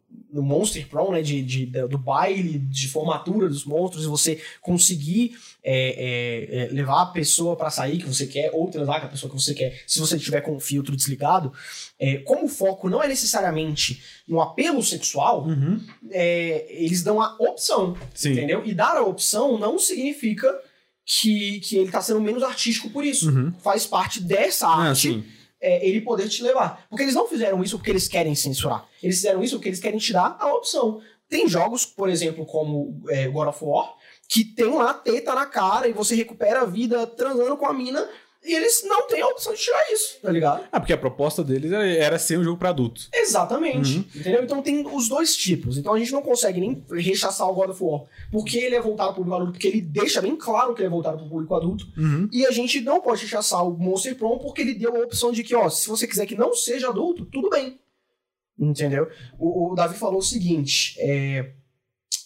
Monster 0.43 0.87
Prom, 0.89 1.13
né? 1.13 1.23
De, 1.23 1.43
de, 1.43 1.67
do 1.67 1.99
baile, 1.99 2.59
de 2.59 2.89
formatura 2.89 3.49
dos 3.49 3.65
monstros, 3.65 4.05
e 4.05 4.09
você 4.09 4.41
conseguir 4.61 5.37
é, 5.63 6.55
é, 6.55 6.65
é, 6.65 6.69
levar 6.73 7.03
a 7.03 7.07
pessoa 7.07 7.55
pra 7.57 7.69
sair 7.71 7.99
que 7.99 8.07
você 8.09 8.27
quer, 8.27 8.51
ou 8.53 8.69
transar 8.69 9.01
com 9.01 9.07
a 9.07 9.11
pessoa 9.11 9.31
que 9.33 9.41
você 9.41 9.55
quer, 9.55 9.83
se 9.87 9.99
você 10.01 10.19
tiver 10.19 10.41
com 10.41 10.55
o 10.57 10.61
filtro 10.61 10.97
desligado. 10.97 11.53
É, 11.99 12.17
como 12.19 12.47
o 12.47 12.49
foco 12.49 12.89
não 12.89 13.03
é 13.03 13.07
necessariamente 13.09 14.03
no 14.27 14.41
apelo 14.41 14.83
sexual, 14.83 15.47
Uhum. 15.47 15.81
é, 16.11 16.67
eles 16.71 17.03
dão 17.03 17.21
a 17.21 17.37
opção. 17.39 17.97
Sim. 18.15 18.33
Entendeu? 18.33 18.63
E 18.65 18.73
dar 18.75 18.97
a 18.97 19.03
opção 19.05 19.59
não 19.59 19.79
significa 19.79 20.53
que, 21.05 21.61
que 21.61 21.77
ele 21.77 21.91
tá 21.91 22.01
sendo 22.01 22.21
menos 22.21 22.43
artístico 22.43 22.91
por 22.91 23.05
isso. 23.05 23.31
Uhum. 23.31 23.53
Faz 23.61 23.87
parte 23.87 24.21
dessa 24.21 24.69
Ah, 24.69 24.89
arte 24.89 25.25
é, 25.61 25.87
ele 25.87 26.01
poder 26.01 26.29
te 26.29 26.43
levar. 26.43 26.87
Porque 26.89 27.03
eles 27.03 27.15
não 27.15 27.29
fizeram 27.29 27.63
isso 27.63 27.77
porque 27.77 27.91
eles 27.91 28.09
querem 28.09 28.35
censurar. 28.35 28.87
Eles 29.03 29.17
fizeram 29.17 29.43
isso 29.43 29.57
porque 29.57 29.69
eles 29.69 29.81
querem 29.81 29.99
te 29.99 30.13
dar 30.13 30.37
a 30.41 30.55
opção. 30.55 31.01
Tem 31.29 31.47
jogos, 31.47 31.85
por 31.85 32.09
exemplo, 32.09 32.47
como 32.47 33.03
é, 33.09 33.29
God 33.29 33.49
of 33.49 33.65
War, 33.65 33.95
que 34.29 34.45
tem 34.45 34.75
lá 34.75 34.95
teta 34.95 35.35
na 35.35 35.47
cara 35.47 35.87
e 35.87 35.93
você 35.93 36.15
recupera 36.15 36.63
a 36.63 36.65
vida 36.65 37.07
transando 37.07 37.57
com 37.57 37.67
a 37.67 37.73
mina 37.73 38.09
e 38.43 38.55
eles 38.55 38.83
não 38.85 39.07
têm 39.07 39.21
a 39.21 39.27
opção 39.27 39.53
de 39.53 39.61
tirar 39.61 39.93
isso, 39.93 40.19
tá 40.23 40.33
ligado? 40.33 40.65
Ah, 40.73 40.81
porque 40.81 40.95
a 40.95 40.99
proposta 40.99 41.45
deles 41.45 41.71
era, 41.73 42.19
ser 42.19 42.39
um 42.39 42.45
jogo 42.45 42.59
pra 42.59 42.71
adulto. 42.71 43.09
Exatamente. 43.13 43.99
Uhum. 43.99 44.05
Entendeu? 44.15 44.43
Então 44.43 44.63
tem 44.63 44.87
os 44.87 45.09
dois 45.09 45.37
tipos. 45.37 45.77
Então 45.77 45.93
a 45.93 45.99
gente 45.99 46.11
não 46.11 46.23
consegue 46.23 46.59
nem 46.59 46.83
rechaçar 46.91 47.47
o 47.49 47.55
God 47.55 47.71
of 47.71 47.85
War 47.85 48.05
porque 48.33 48.57
ele 48.57 48.75
é 48.75 48.81
voltado 48.81 49.13
pro 49.13 49.23
público 49.23 49.37
adulto, 49.37 49.53
porque 49.53 49.69
ele 49.69 49.83
deixa 49.83 50.23
bem 50.23 50.37
claro 50.37 50.75
que 50.75 50.81
ele 50.81 50.87
é 50.87 50.91
voltado 50.91 51.19
pro 51.19 51.29
público 51.29 51.55
adulto. 51.55 51.87
Uhum. 51.99 52.29
E 52.33 52.47
a 52.47 52.51
gente 52.51 52.81
não 52.81 53.01
pode 53.01 53.23
rechaçar 53.23 53.67
o 53.67 53.77
Monster 53.77 54.17
Prom 54.17 54.39
porque 54.39 54.63
ele 54.63 54.75
deu 54.75 54.97
a 54.97 55.01
opção 55.01 55.33
de 55.33 55.45
que, 55.45 55.55
ó, 55.55 55.69
se 55.69 55.87
você 55.87 56.07
quiser 56.07 56.25
que 56.25 56.35
não 56.35 56.55
seja 56.55 56.89
adulto, 56.89 57.27
tudo 57.27 57.51
bem. 57.51 57.79
Entendeu? 58.59 59.09
O, 59.39 59.73
o 59.73 59.75
Davi 59.75 59.99
falou 59.99 60.19
o 60.19 60.23
seguinte: 60.23 60.97
é, 60.99 61.53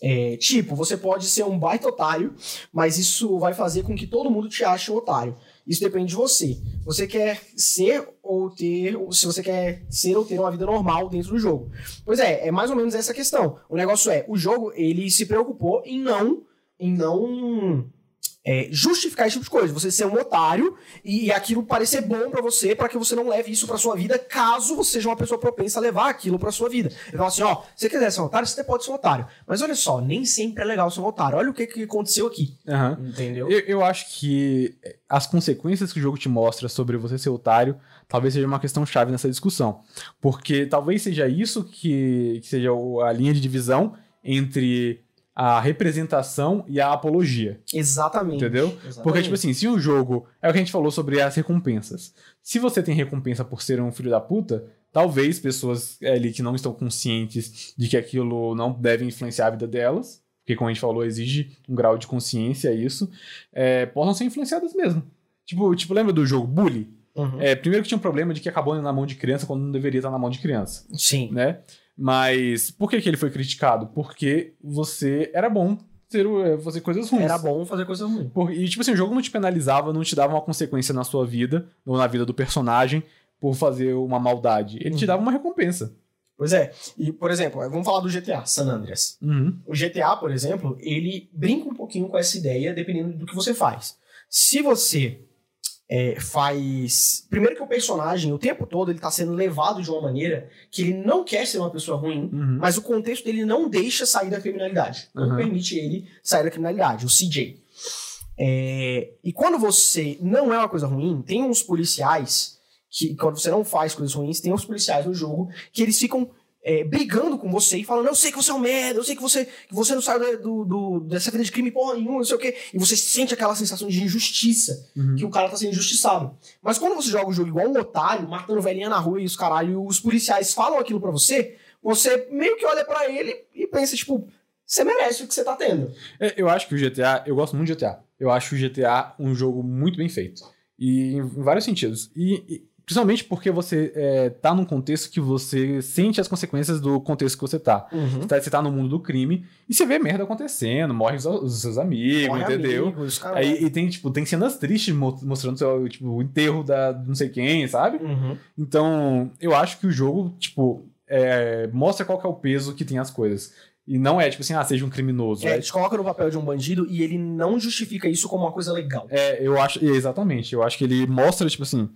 é, 0.03 0.37
tipo, 0.37 0.75
você 0.75 0.97
pode 0.97 1.27
ser 1.27 1.45
um 1.45 1.59
baita 1.59 1.89
otário, 1.89 2.35
mas 2.73 2.99
isso 2.99 3.39
vai 3.39 3.55
fazer 3.55 3.83
com 3.83 3.95
que 3.95 4.07
todo 4.07 4.31
mundo 4.31 4.49
te 4.49 4.65
ache 4.65 4.91
um 4.91 4.97
otário. 4.97 5.37
Isso 5.67 5.81
depende 5.81 6.09
de 6.09 6.15
você. 6.15 6.59
Você 6.85 7.07
quer 7.07 7.41
ser 7.57 8.07
ou 8.23 8.51
ter, 8.51 8.99
se 9.13 9.27
você 9.27 9.43
quer 9.43 9.85
ser 9.89 10.17
ou 10.17 10.25
ter 10.25 10.39
uma 10.39 10.51
vida 10.51 10.67
normal 10.67 11.09
dentro 11.09 11.31
do 11.31 11.39
jogo. 11.39 11.71
Pois 12.05 12.19
é, 12.19 12.47
é 12.47 12.51
mais 12.51 12.71
ou 12.71 12.77
menos 12.77 12.95
essa 12.95 13.15
questão. 13.15 13.59
O 13.69 13.77
negócio 13.77 14.11
é, 14.11 14.25
o 14.29 14.37
jogo 14.37 14.73
ele 14.75 15.11
se 15.11 15.27
preocupou 15.27 15.83
em 15.85 15.99
não, 15.99 16.43
em 16.79 16.93
não 16.93 17.91
é, 18.45 18.69
justificar 18.71 19.27
esse 19.27 19.35
tipo 19.35 19.45
de 19.45 19.51
coisa. 19.51 19.73
Você 19.73 19.91
ser 19.91 20.07
um 20.07 20.15
otário 20.15 20.77
e, 21.03 21.33
aquilo 21.33 21.63
parecer 21.63 22.03
bom 22.03 22.31
pra 22.31 22.43
você, 22.43 22.75
pra 22.75 22.89
que 22.89 22.99
você 22.99 23.15
não 23.15 23.29
leve 23.29 23.51
isso 23.51 23.67
pra 23.67 23.79
sua 23.79 23.97
vida, 23.97 24.19
caso 24.19 24.77
você 24.77 24.93
seja 24.93 25.09
uma 25.09 25.17
pessoa 25.17 25.41
propensa 25.41 25.79
a 25.79 25.83
levar 25.83 26.11
aquilo 26.11 26.39
pra 26.39 26.53
sua 26.53 26.69
vida. 26.69 26.91
Ele 27.09 27.17
fala 27.17 27.29
assim, 27.29 27.43
ó, 27.43 27.63
se 27.75 27.83
você 27.83 27.89
quiser 27.89 28.11
ser 28.11 28.21
um 28.21 28.25
otário, 28.25 28.47
você 28.47 28.63
pode 28.63 28.85
ser 28.85 28.91
um 28.91 28.95
otário. 28.95 29.27
Mas 29.47 29.63
olha 29.63 29.75
só, 29.75 30.01
nem 30.01 30.25
sempre 30.27 30.63
é 30.63 30.67
legal 30.67 30.91
ser 30.91 31.01
um 31.01 31.07
otário. 31.07 31.39
Olha 31.39 31.51
o 31.51 31.55
que, 31.55 31.67
que 31.67 31.83
aconteceu 31.85 32.27
aqui. 32.27 32.55
Aham. 32.69 32.99
Entendeu? 33.01 33.51
Eu, 33.51 33.61
eu 33.61 33.85
acho 33.85 34.19
que 34.19 34.77
as 35.09 35.27
consequências 35.27 35.93
que 35.93 35.99
o 35.99 36.03
jogo 36.03 36.19
te 36.19 36.29
mostra 36.29 36.69
sobre 36.69 36.97
você 36.97 37.17
ser 37.17 37.31
otário 37.31 37.77
talvez 38.07 38.35
seja 38.35 38.47
uma 38.47 38.61
questão 38.61 38.85
chave 38.85 39.11
nessa 39.11 39.29
discussão. 39.29 39.81
Porque 40.21 40.67
talvez 40.67 41.03
seja 41.03 41.27
isso 41.27 41.65
que, 41.65 42.41
que 42.43 42.47
seja 42.47 42.71
a 43.07 43.13
linha 43.13 43.33
de 43.33 43.41
divisão 43.41 43.95
entre 44.23 45.04
a 45.35 45.61
representação 45.61 46.65
e 46.69 46.81
a 46.81 46.93
apologia. 46.93 47.61
Exatamente. 47.73 48.37
Entendeu? 48.37 48.67
Exatamente. 48.69 49.03
Porque, 49.03 49.23
tipo 49.23 49.35
assim, 49.35 49.53
se 49.53 49.67
um 49.67 49.79
jogo. 49.79 50.27
É 50.41 50.49
o 50.49 50.53
que 50.53 50.59
a 50.59 50.61
gente 50.61 50.73
falou 50.73 50.91
sobre 50.91 51.21
as 51.21 51.35
recompensas. 51.35 52.15
Se 52.43 52.59
você 52.59 52.83
tem 52.83 52.95
recompensa 52.95 53.45
por 53.45 53.61
ser 53.63 53.81
um 53.81 53.91
filho 53.91 54.11
da 54.11 54.21
puta, 54.21 54.65
talvez 54.93 55.41
pessoas 55.41 55.99
ali 56.03 56.33
que 56.33 56.43
não 56.43 56.55
estão 56.55 56.73
conscientes 56.73 57.75
de 57.77 57.89
que 57.89 57.97
aquilo 57.97 58.55
não 58.55 58.73
deve 58.73 59.05
influenciar 59.05 59.49
a 59.49 59.51
vida 59.51 59.67
delas, 59.67 60.23
porque, 60.45 60.55
como 60.55 60.69
a 60.69 60.73
gente 60.73 60.81
falou, 60.81 61.05
exige 61.05 61.57
um 61.69 61.75
grau 61.75 61.97
de 61.97 62.07
consciência 62.07 62.73
isso, 62.73 63.11
é, 63.53 63.87
possam 63.87 64.15
ser 64.15 64.25
influenciadas 64.25 64.75
mesmo. 64.75 65.03
Tipo, 65.47 65.75
tipo, 65.75 65.95
lembra 65.95 66.13
do 66.13 66.25
jogo 66.25 66.47
Bully? 66.47 66.93
Uhum. 67.15 67.41
É, 67.41 67.55
primeiro 67.55 67.83
que 67.83 67.89
tinha 67.89 67.99
um 67.99 68.01
problema 68.01 68.35
de 68.35 68.41
que 68.41 68.49
acabou 68.49 68.81
na 68.81 68.93
mão 68.93 69.07
de 69.07 69.15
criança 69.15 69.47
quando 69.47 69.63
não 69.63 69.71
deveria 69.71 70.01
estar 70.01 70.11
na 70.11 70.19
mão 70.19 70.29
de 70.29 70.41
criança 70.41 70.85
Sim. 70.93 71.31
né? 71.33 71.61
Mas 71.97 72.71
por 72.71 72.91
que, 72.91 73.01
que 73.01 73.09
ele 73.09 73.17
foi 73.17 73.31
criticado? 73.31 73.87
Porque 73.89 74.55
você 74.63 75.31
era 75.33 75.49
bom 75.49 75.79
ter, 76.09 76.27
o- 76.27 76.59
fazer 76.61 76.81
coisas 76.81 77.09
ruins. 77.11 77.25
Era 77.25 77.39
bom 77.39 77.65
fazer 77.65 77.85
coisa 77.87 78.07
ruim. 78.07 78.29
Por- 78.29 78.53
e, 78.53 78.69
tipo 78.69 78.83
assim, 78.83 78.93
o 78.93 78.97
jogo 78.97 79.15
não 79.15 79.23
te 79.23 79.31
penalizava, 79.31 79.93
não 79.93 80.03
te 80.03 80.15
dava 80.17 80.35
uma 80.35 80.41
consequência 80.43 80.93
na 80.93 81.05
sua 81.05 81.25
vida, 81.27 81.67
ou 81.87 81.97
na 81.97 82.07
vida 82.07 82.27
do 82.27 82.35
personagem, 82.35 83.03
por 83.41 83.55
fazer 83.55 83.95
uma 83.95 84.19
maldade. 84.19 84.79
Ele 84.81 84.95
te 84.95 85.03
Uhum. 85.03 85.07
dava 85.07 85.23
uma 85.23 85.33
recompensa. 85.33 85.95
Pois 86.37 86.53
é. 86.53 86.73
E, 86.99 87.13
por 87.13 87.31
exemplo, 87.31 87.61
vamos 87.71 87.85
falar 87.87 88.01
do 88.01 88.09
GTA, 88.09 88.45
San 88.45 88.65
Andreas. 88.65 89.17
Uhum. 89.23 89.57
O 89.67 89.73
GTA, 89.73 90.17
por 90.17 90.33
exemplo, 90.33 90.77
ele 90.81 91.29
brinca 91.33 91.69
um 91.69 91.75
pouquinho 91.75 92.09
com 92.09 92.19
essa 92.19 92.37
ideia, 92.37 92.75
dependendo 92.75 93.19
do 93.19 93.27
que 93.27 93.35
você 93.35 93.55
faz. 93.55 93.97
Se 94.29 94.61
você 94.61 95.21
é, 95.89 96.19
faz. 96.19 97.27
Primeiro 97.29 97.57
que 97.57 97.63
o 97.63 97.67
personagem, 97.67 98.33
o 98.33 98.39
tempo 98.39 98.67
todo, 98.67 98.91
ele 98.91 98.99
tá 98.99 99.11
sendo 99.11 99.33
levado 99.33 99.83
de 99.83 99.91
uma 99.91 100.01
maneira 100.01 100.49
que 100.71 100.83
ele 100.83 100.95
não 100.95 101.23
quer 101.25 101.47
ser 101.47 101.59
uma 101.59 101.71
pessoa 101.71 101.97
ruim, 101.99 102.31
Uhum. 102.33 102.59
mas 102.61 102.77
o 102.79 102.83
contexto 102.83 103.25
dele 103.25 103.45
não 103.45 103.69
deixa 103.69 104.07
sair 104.07 104.31
da 104.31 104.41
criminalidade. 104.41 105.09
Não 105.15 105.29
Uhum. 105.31 105.37
permite 105.37 105.77
ele 105.79 106.09
sair 106.23 106.43
da 106.45 106.51
criminalidade, 106.51 107.05
o 107.05 107.09
CJ. 107.09 107.63
É, 108.39 109.11
e 109.23 109.33
quando 109.33 109.59
você 109.59 110.19
não 110.21 110.53
é 110.53 110.59
uma 110.59 110.69
coisa 110.69 110.87
ruim, 110.87 111.23
tem 111.23 111.43
uns 111.43 111.63
policiais 111.63 112.59
que, 112.91 113.15
quando 113.17 113.39
você 113.39 113.51
não 113.51 113.65
faz 113.65 113.95
coisas 113.95 114.15
ruins, 114.15 114.41
tem 114.41 114.53
uns 114.53 114.65
policiais 114.65 115.07
no 115.07 115.15
jogo 115.15 115.49
que 115.73 115.83
eles 115.83 115.99
ficam 115.99 116.29
é, 116.65 116.83
brigando 116.83 117.37
com 117.37 117.51
você 117.51 117.77
e 117.79 117.85
falando: 117.85 118.07
Eu 118.09 118.15
sei 118.15 118.31
que 118.33 118.37
você 118.39 118.51
é 118.51 118.55
um 118.55 118.59
merda, 118.59 118.99
eu 118.99 119.05
sei 119.05 119.15
que 119.15 119.21
você, 119.23 119.45
que 119.45 119.75
você 119.75 119.95
não 119.95 120.01
saiu 120.01 120.41
do, 120.41 120.65
do- 120.65 121.01
dessa 121.01 121.31
vida 121.31 121.45
de 121.45 121.53
crime 121.53 121.71
porra 121.71 121.95
nenhuma, 121.95 122.17
não 122.17 122.25
sei 122.25 122.37
o 122.37 122.39
quê. 122.39 122.57
E 122.73 122.79
você 122.79 122.97
sente 122.97 123.35
aquela 123.35 123.55
sensação 123.55 123.87
de 123.89 124.03
injustiça, 124.03 124.91
Uhum. 124.97 125.15
que 125.17 125.25
o 125.25 125.31
cara 125.31 125.49
tá 125.51 125.57
sendo 125.57 125.71
injustiçado. 125.73 126.35
Mas 126.63 126.79
quando 126.79 126.95
você 126.97 127.11
joga 127.11 127.29
o 127.29 127.33
jogo 127.33 127.49
igual 127.51 127.69
um 127.69 127.79
otário, 127.79 128.29
matando 128.29 128.63
velhinha 128.63 128.89
na 128.89 128.99
rua 128.99 129.21
e 129.21 129.25
os 129.27 129.37
caralho, 129.37 129.73
e 129.73 129.77
os 129.77 130.01
policiais 130.01 130.55
falam 130.55 130.79
aquilo 130.79 131.01
pra 131.01 131.11
você, 131.11 131.57
você 131.83 132.29
meio 132.31 132.57
que 132.57 132.65
olha 132.65 132.85
pra 132.85 133.11
ele 133.11 133.45
e 133.55 133.67
pensa, 133.67 133.95
tipo, 133.95 134.27
você 134.67 134.83
merece 134.85 135.23
o 135.23 135.29
que 135.29 135.35
você 135.35 135.45
tá 135.45 135.55
tendo. 135.55 135.93
É, 136.19 136.33
eu 136.41 136.49
acho 136.49 136.67
que 136.67 136.75
o 136.75 136.79
GTA, 136.79 137.23
eu 137.27 137.35
gosto 137.37 137.55
muito 137.55 137.67
de 137.69 137.75
GTA. 137.75 138.03
Eu 138.19 138.31
acho 138.31 138.55
o 138.55 138.59
GTA 138.59 139.15
um 139.19 139.35
jogo 139.35 139.63
muito 139.63 139.99
bem 139.99 140.09
feito. 140.09 140.43
E 140.79 141.13
em, 141.13 141.19
em 141.19 141.43
vários 141.43 141.65
sentidos. 141.67 142.11
E, 142.17 142.43
e 142.49 142.65
principalmente 142.85 143.25
porque 143.25 143.51
você 143.51 143.93
é, 143.95 144.31
tá 144.31 144.55
num 144.55 144.65
contexto 144.65 145.11
que 145.11 145.21
você 145.21 145.81
sente 145.81 146.21
as 146.21 146.29
consequências 146.29 146.81
do 146.81 147.01
contexto 147.01 147.37
que 147.37 147.41
você 147.43 147.59
tá. 147.59 147.87
Você 147.91 148.27
tá, 148.27 148.41
você 148.41 148.51
tá 148.51 148.61
no 148.63 148.71
mundo 148.71 148.89
do 148.91 149.01
crime 149.01 149.45
e 149.69 149.73
você 149.75 149.87
vê 149.87 149.99
merda 149.99 150.25
acontecendo, 150.25 150.93
morrem 150.93 151.17
os, 151.17 151.25
os 151.27 151.61
seus 151.61 151.79
amigos, 151.79 152.29
Morre 152.29 152.43
entendeu? 152.45 152.89
amigos. 152.89 153.25
Aí 153.25 153.65
e 153.65 153.71
tem, 153.71 153.89
tipo, 153.89 154.11
tem 154.11 154.25
cenas 154.27 154.57
tristes 154.59 154.95
mo- 154.95 155.19
mostrando 155.23 155.59
seu, 155.59 155.89
tipo, 155.89 156.09
o 156.09 156.23
enterro 156.23 156.63
da 156.63 156.93
não 156.93 157.15
sei 157.15 157.29
quem, 157.29 157.67
sabe? 157.67 157.97
Uhum. 158.05 158.37
Então, 158.59 159.31
eu 159.41 159.55
acho 159.55 159.79
que 159.79 159.87
o 159.87 159.91
jogo, 159.93 160.35
tipo, 160.39 160.87
é, 161.09 161.69
mostra 161.73 162.05
qual 162.05 162.19
que 162.21 162.27
é 162.27 162.31
o 162.31 162.35
peso 162.35 162.75
que 162.75 162.85
tem 162.85 162.99
as 162.99 163.11
coisas. 163.11 163.53
E 163.87 163.99
não 163.99 164.19
é, 164.19 164.31
tipo 164.31 164.43
assim, 164.43 164.55
ah, 164.55 164.65
seja 164.65 164.85
um 164.85 164.89
criminoso. 164.89 165.47
É, 165.47 165.59
É, 165.59 165.61
te 165.61 165.71
coloca 165.71 165.95
no 165.97 166.03
papel 166.05 166.31
de 166.31 166.39
um 166.39 166.43
bandido 166.45 166.87
e 166.89 167.03
ele 167.03 167.19
não 167.19 167.61
justifica 167.61 168.09
isso 168.09 168.27
como 168.31 168.45
uma 168.45 168.53
coisa 168.53 168.73
legal. 168.73 169.07
é, 169.11 169.47
eu 169.47 169.61
acho, 169.61 169.85
exatamente, 169.85 170.55
eu 170.55 170.63
acho 170.63 170.79
que 170.79 170.85
ele 170.85 171.07
mostra, 171.07 171.47
tipo 171.51 171.65
assim, 171.65 171.91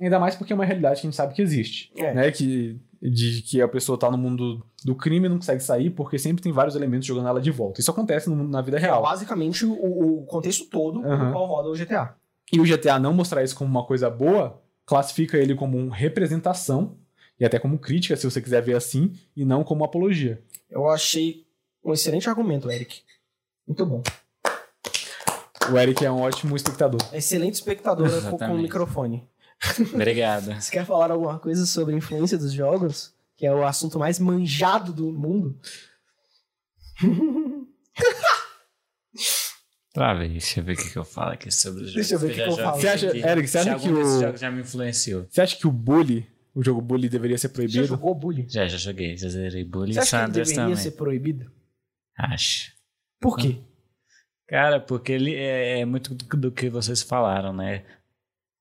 ainda 0.00 0.18
mais 0.18 0.34
porque 0.34 0.52
é 0.52 0.56
uma 0.56 0.64
realidade 0.64 1.00
que 1.00 1.06
a 1.06 1.10
gente 1.10 1.16
sabe 1.16 1.34
que 1.34 1.42
existe, 1.42 1.90
É. 1.96 2.12
né? 2.14 2.30
Que, 2.30 2.78
de 3.02 3.42
que 3.42 3.60
a 3.60 3.68
pessoa 3.68 3.98
tá 3.98 4.10
no 4.10 4.16
mundo 4.18 4.64
do 4.84 4.94
crime 4.94 5.26
e 5.26 5.28
não 5.28 5.36
consegue 5.36 5.62
sair 5.62 5.90
porque 5.90 6.18
sempre 6.18 6.42
tem 6.42 6.52
vários 6.52 6.74
elementos 6.76 7.06
jogando 7.06 7.28
ela 7.28 7.40
de 7.40 7.50
volta. 7.50 7.80
Isso 7.80 7.90
acontece 7.90 8.28
no- 8.30 8.48
na 8.48 8.60
vida 8.62 8.76
É 8.76 8.80
real. 8.80 9.02
basicamente 9.02 9.64
o, 9.64 9.72
o 9.72 10.26
contexto 10.26 10.66
todo 10.70 11.04
Aham. 11.04 11.26
no 11.26 11.32
qual 11.32 11.46
roda 11.46 11.68
o 11.68 11.74
GTA. 11.76 12.14
E 12.52 12.60
o 12.60 12.64
GTA 12.64 12.98
não 12.98 13.12
mostrar 13.12 13.42
isso 13.42 13.56
como 13.56 13.70
uma 13.70 13.84
coisa 13.86 14.08
boa, 14.10 14.60
classifica 14.86 15.36
ele 15.38 15.54
como 15.54 15.78
uma 15.78 15.94
representação, 15.96 16.96
e 17.40 17.44
até 17.44 17.58
como 17.58 17.78
crítica, 17.78 18.16
se 18.16 18.30
você 18.30 18.40
quiser 18.40 18.62
ver 18.62 18.76
assim, 18.76 19.12
e 19.36 19.44
não 19.44 19.64
como 19.64 19.84
apologia. 19.84 20.40
Eu 20.70 20.88
achei 20.88 21.44
um 21.84 21.92
excelente 21.92 22.28
argumento, 22.28 22.70
Eric. 22.70 23.00
Muito 23.66 23.84
bom. 23.86 24.02
O 25.72 25.78
Eric 25.78 26.04
é 26.04 26.10
um 26.10 26.20
ótimo 26.20 26.54
espectador. 26.56 27.00
Excelente 27.12 27.54
espectadora 27.54 28.20
com, 28.30 28.36
com 28.38 28.54
o 28.54 28.58
microfone. 28.58 29.24
Obrigado. 29.94 30.54
Você 30.60 30.70
quer 30.70 30.84
falar 30.84 31.10
alguma 31.10 31.38
coisa 31.38 31.64
sobre 31.66 31.94
a 31.94 31.98
influência 31.98 32.36
dos 32.38 32.52
jogos? 32.52 33.12
Que 33.36 33.46
é 33.46 33.52
o 33.54 33.64
assunto 33.66 33.98
mais 33.98 34.18
manjado 34.18 34.92
do 34.92 35.10
mundo? 35.12 35.58
Outra 39.96 40.14
vez, 40.14 40.32
deixa 40.32 40.60
eu 40.60 40.64
ver 40.64 40.72
o 40.72 40.76
que, 40.76 40.90
que 40.90 40.96
eu 40.98 41.04
falo 41.04 41.32
aqui 41.32 41.50
sobre 41.52 41.84
os 41.84 41.90
jogos. 41.92 41.94
Deixa 41.94 42.14
eu 42.14 42.18
ver 42.18 42.26
o 42.26 42.30
que 42.30 42.34
que 42.36 42.48
eu 42.50 42.56
falo. 42.56 42.80
Você 42.80 42.88
acha- 42.88 43.08
aqui. 43.08 43.18
Eric, 43.18 43.48
você 43.48 43.58
acha 43.58 43.78
que 43.78 43.88
o- 43.88 44.20
jogos 44.20 44.40
já 44.40 44.50
me 44.50 44.60
influenciou. 44.60 45.26
Você 45.30 45.40
acha 45.40 45.56
que 45.56 45.66
o 45.66 45.72
Bully, 45.72 46.26
o 46.54 46.62
jogo 46.64 46.80
Bully, 46.80 47.08
deveria 47.08 47.38
ser 47.38 47.48
Você 47.48 47.52
já 47.52 47.54
proibido? 47.54 47.86
jogou 47.86 48.14
Bully? 48.14 48.46
Já, 48.48 48.66
já 48.66 48.76
joguei. 48.76 49.16
Já 49.16 49.28
zerei 49.28 49.64
Bully 49.64 49.92
Você 49.94 49.98
e 49.98 50.02
acha 50.02 50.10
que 50.10 50.16
ele 50.16 50.26
Sanders 50.26 50.48
deveria 50.48 50.64
também. 50.74 50.82
ser 50.82 50.90
proibido? 50.92 51.52
Acho. 52.18 52.72
Por 53.20 53.36
quê? 53.36 53.58
Cara, 54.48 54.80
porque 54.80 55.12
ele 55.12 55.34
é, 55.34 55.80
é 55.80 55.84
muito 55.84 56.12
do, 56.14 56.24
do 56.36 56.52
que 56.52 56.68
vocês 56.68 57.00
falaram, 57.02 57.52
né? 57.52 57.84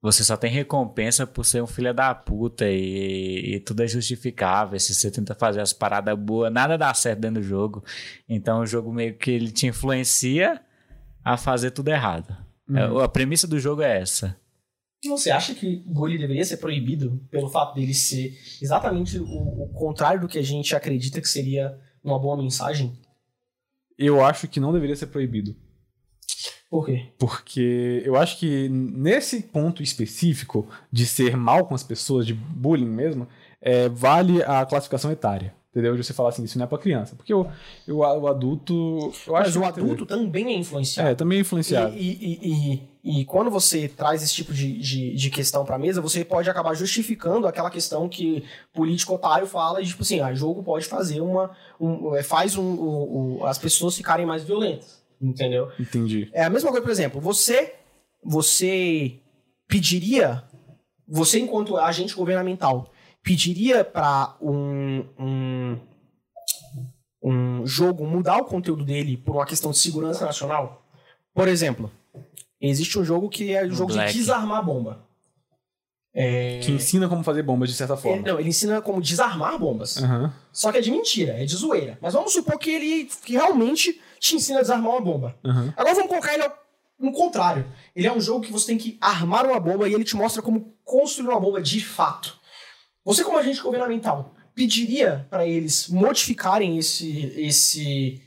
Você 0.04 0.22
só 0.22 0.36
tem 0.36 0.52
recompensa 0.52 1.26
por 1.26 1.46
ser 1.46 1.64
um 1.64 1.68
filho 1.68 1.94
da 1.94 2.14
puta 2.14 2.70
e, 2.70 3.56
e 3.56 3.60
tudo 3.62 3.84
é 3.84 3.88
justificável. 3.88 4.78
Se 4.78 4.94
você 4.94 5.10
tenta 5.10 5.34
fazer 5.34 5.62
as 5.62 5.72
paradas 5.72 6.20
boas, 6.20 6.52
nada 6.52 6.78
dá 6.78 6.94
certo 6.94 7.22
dentro 7.22 7.42
do 7.42 7.48
jogo. 7.48 7.82
Então 8.28 8.60
o 8.60 8.66
jogo 8.66 8.92
meio 8.92 9.18
que 9.18 9.32
ele 9.32 9.50
te 9.50 9.66
influencia 9.66 10.60
a 11.24 11.38
fazer 11.38 11.72
tudo 11.72 11.88
errado. 11.88 12.36
Uhum. 12.68 13.00
É, 13.00 13.06
A 13.06 13.08
premissa 13.08 13.48
do 13.48 13.58
jogo 13.58 13.82
é 13.82 14.02
essa. 14.02 14.38
Você 15.08 15.32
acha 15.32 15.56
que 15.56 15.78
bullying 15.86 16.18
deveria 16.18 16.44
ser 16.44 16.58
proibido 16.58 17.26
pelo 17.32 17.50
fato 17.50 17.74
dele 17.74 17.94
ser 17.94 18.38
exatamente 18.62 19.18
o, 19.18 19.24
o 19.24 19.70
contrário 19.70 20.20
do 20.20 20.28
que 20.28 20.38
a 20.38 20.44
gente 20.44 20.76
acredita 20.76 21.22
que 21.22 21.30
seria 21.30 21.80
uma 22.04 22.20
boa 22.20 22.36
mensagem? 22.36 22.92
Eu 23.98 24.22
acho 24.22 24.50
que 24.50 24.60
não 24.60 24.74
deveria 24.74 24.98
ser 24.98 25.08
proibido. 25.08 25.56
Por 26.74 26.88
quê? 26.88 27.06
Porque 27.20 28.02
eu 28.04 28.16
acho 28.16 28.40
que 28.40 28.68
nesse 28.68 29.42
ponto 29.44 29.84
específico 29.84 30.68
de 30.92 31.06
ser 31.06 31.38
mal 31.38 31.68
com 31.68 31.76
as 31.76 31.84
pessoas, 31.84 32.26
de 32.26 32.34
bullying 32.34 32.90
mesmo, 32.90 33.28
é, 33.62 33.88
vale 33.90 34.42
a 34.42 34.66
classificação 34.66 35.12
etária. 35.12 35.54
Entendeu? 35.72 35.96
De 35.96 36.04
você 36.04 36.14
falar 36.14 36.30
assim, 36.30 36.44
isso 36.44 36.58
não 36.58 36.66
é 36.66 36.68
pra 36.68 36.78
criança. 36.78 37.16
Porque 37.16 37.34
o, 37.34 37.48
o, 37.88 37.94
o 37.98 38.28
adulto. 38.28 39.12
Eu 39.28 39.36
acho 39.36 39.46
Mas 39.48 39.56
o 39.56 39.60
que- 39.62 39.66
adulto 39.82 40.06
também 40.06 40.48
é 40.48 40.58
influenciado. 40.58 41.10
É, 41.10 41.16
também 41.16 41.38
é 41.40 41.42
influenciado. 41.42 41.96
E, 41.96 42.00
e- 42.00 42.40
e- 42.42 42.74
e 43.04 43.22
E 43.22 43.26
quando 43.26 43.52
você 43.52 43.88
traz 43.88 44.24
esse 44.24 44.34
tipo 44.34 44.54
de, 44.54 44.78
de, 44.80 45.14
de 45.16 45.30
questão 45.30 45.66
pra 45.66 45.78
mesa, 45.78 46.00
você 46.02 46.24
pode 46.26 46.50
acabar 46.50 46.74
justificando 46.74 47.46
aquela 47.48 47.70
questão 47.70 48.08
que 48.10 48.44
político 48.74 49.14
otário 49.14 49.46
fala 49.46 49.82
de 49.82 49.90
tipo 49.90 50.02
assim, 50.04 50.20
ah, 50.22 50.34
jogo 50.34 50.64
pode 50.64 50.86
fazer 50.86 51.22
uma. 51.22 51.52
Um, 51.80 52.16
é, 52.16 52.24
faz 52.24 52.56
um, 52.56 52.64
um, 52.64 53.38
um, 53.42 53.46
as 53.46 53.58
pessoas 53.58 53.96
ficarem 53.96 54.26
mais 54.26 54.44
violentas. 54.44 55.03
Entendeu? 55.24 55.72
Entendi. 55.80 56.30
É 56.34 56.44
a 56.44 56.50
mesma 56.50 56.70
coisa, 56.70 56.84
por 56.84 56.92
exemplo, 56.92 57.22
você. 57.22 57.76
Você 58.22 59.20
pediria. 59.68 60.44
Você, 61.08 61.40
enquanto 61.40 61.78
agente 61.78 62.16
governamental, 62.16 62.92
pediria 63.22 63.84
para 63.84 64.36
um, 64.42 65.06
um, 65.20 65.80
um 67.22 67.66
jogo 67.66 68.06
mudar 68.06 68.38
o 68.38 68.46
conteúdo 68.46 68.84
dele 68.86 69.18
por 69.18 69.36
uma 69.36 69.46
questão 69.46 69.72
de 69.72 69.78
segurança 69.78 70.26
nacional? 70.26 70.86
Por 71.34 71.48
exemplo, 71.48 71.92
existe 72.62 72.98
um 72.98 73.04
jogo 73.04 73.30
que 73.30 73.54
é 73.54 73.66
o 73.66 73.72
jogo 73.72 73.94
Black. 73.94 74.12
de 74.12 74.20
desarmar 74.20 74.60
a 74.60 74.62
bomba. 74.62 75.06
É... 76.16 76.60
Que 76.60 76.72
ensina 76.72 77.10
como 77.10 77.24
fazer 77.24 77.42
bombas 77.42 77.70
de 77.70 77.76
certa 77.76 77.94
Ele, 77.94 78.02
forma. 78.02 78.22
não, 78.28 78.40
ele 78.40 78.50
ensina 78.50 78.82
como 78.82 79.02
desarmar 79.02 79.58
bombas. 79.58 79.98
Aham. 79.98 80.32
Só 80.52 80.72
que 80.72 80.78
é 80.78 80.82
de 80.82 80.92
mentira, 80.92 81.34
é 81.42 81.46
de 81.46 81.56
zoeira. 81.56 81.98
Mas 82.02 82.14
vamos 82.14 82.32
supor 82.34 82.60
que 82.60 82.70
ele 82.70 83.10
que 83.26 83.34
realmente 83.34 84.00
te 84.20 84.36
ensina 84.36 84.60
a 84.60 84.62
desarmar 84.62 84.92
uma 84.92 85.02
bomba. 85.02 85.36
Aham. 85.44 85.74
Agora 85.76 85.96
vamos 85.96 86.10
colocar 86.10 86.34
ele 86.34 86.44
ao- 86.44 86.58
no 87.00 87.12
contrário. 87.12 87.66
Ele 87.96 88.06
é 88.08 88.14
um 88.14 88.22
jogo 88.22 88.46
que 88.46 88.52
você 88.52 88.68
tem 88.68 88.78
que 88.78 88.98
armar 89.02 89.46
uma 89.46 89.60
bomba 89.60 89.90
e 89.90 89.94
ele 89.94 90.04
te 90.04 90.16
mostra 90.16 90.42
como 90.42 90.74
construir 90.86 91.30
uma 91.30 91.40
bomba 91.40 91.60
de 91.62 91.84
fato. 91.84 92.38
Você, 93.04 93.24
como 93.24 93.38
agente 93.40 93.60
governamental, 93.62 94.34
pediria 94.56 95.26
para 95.32 95.48
eles 95.48 95.90
modificarem 95.90 96.78
esse, 96.78 97.34
esse, 97.36 98.22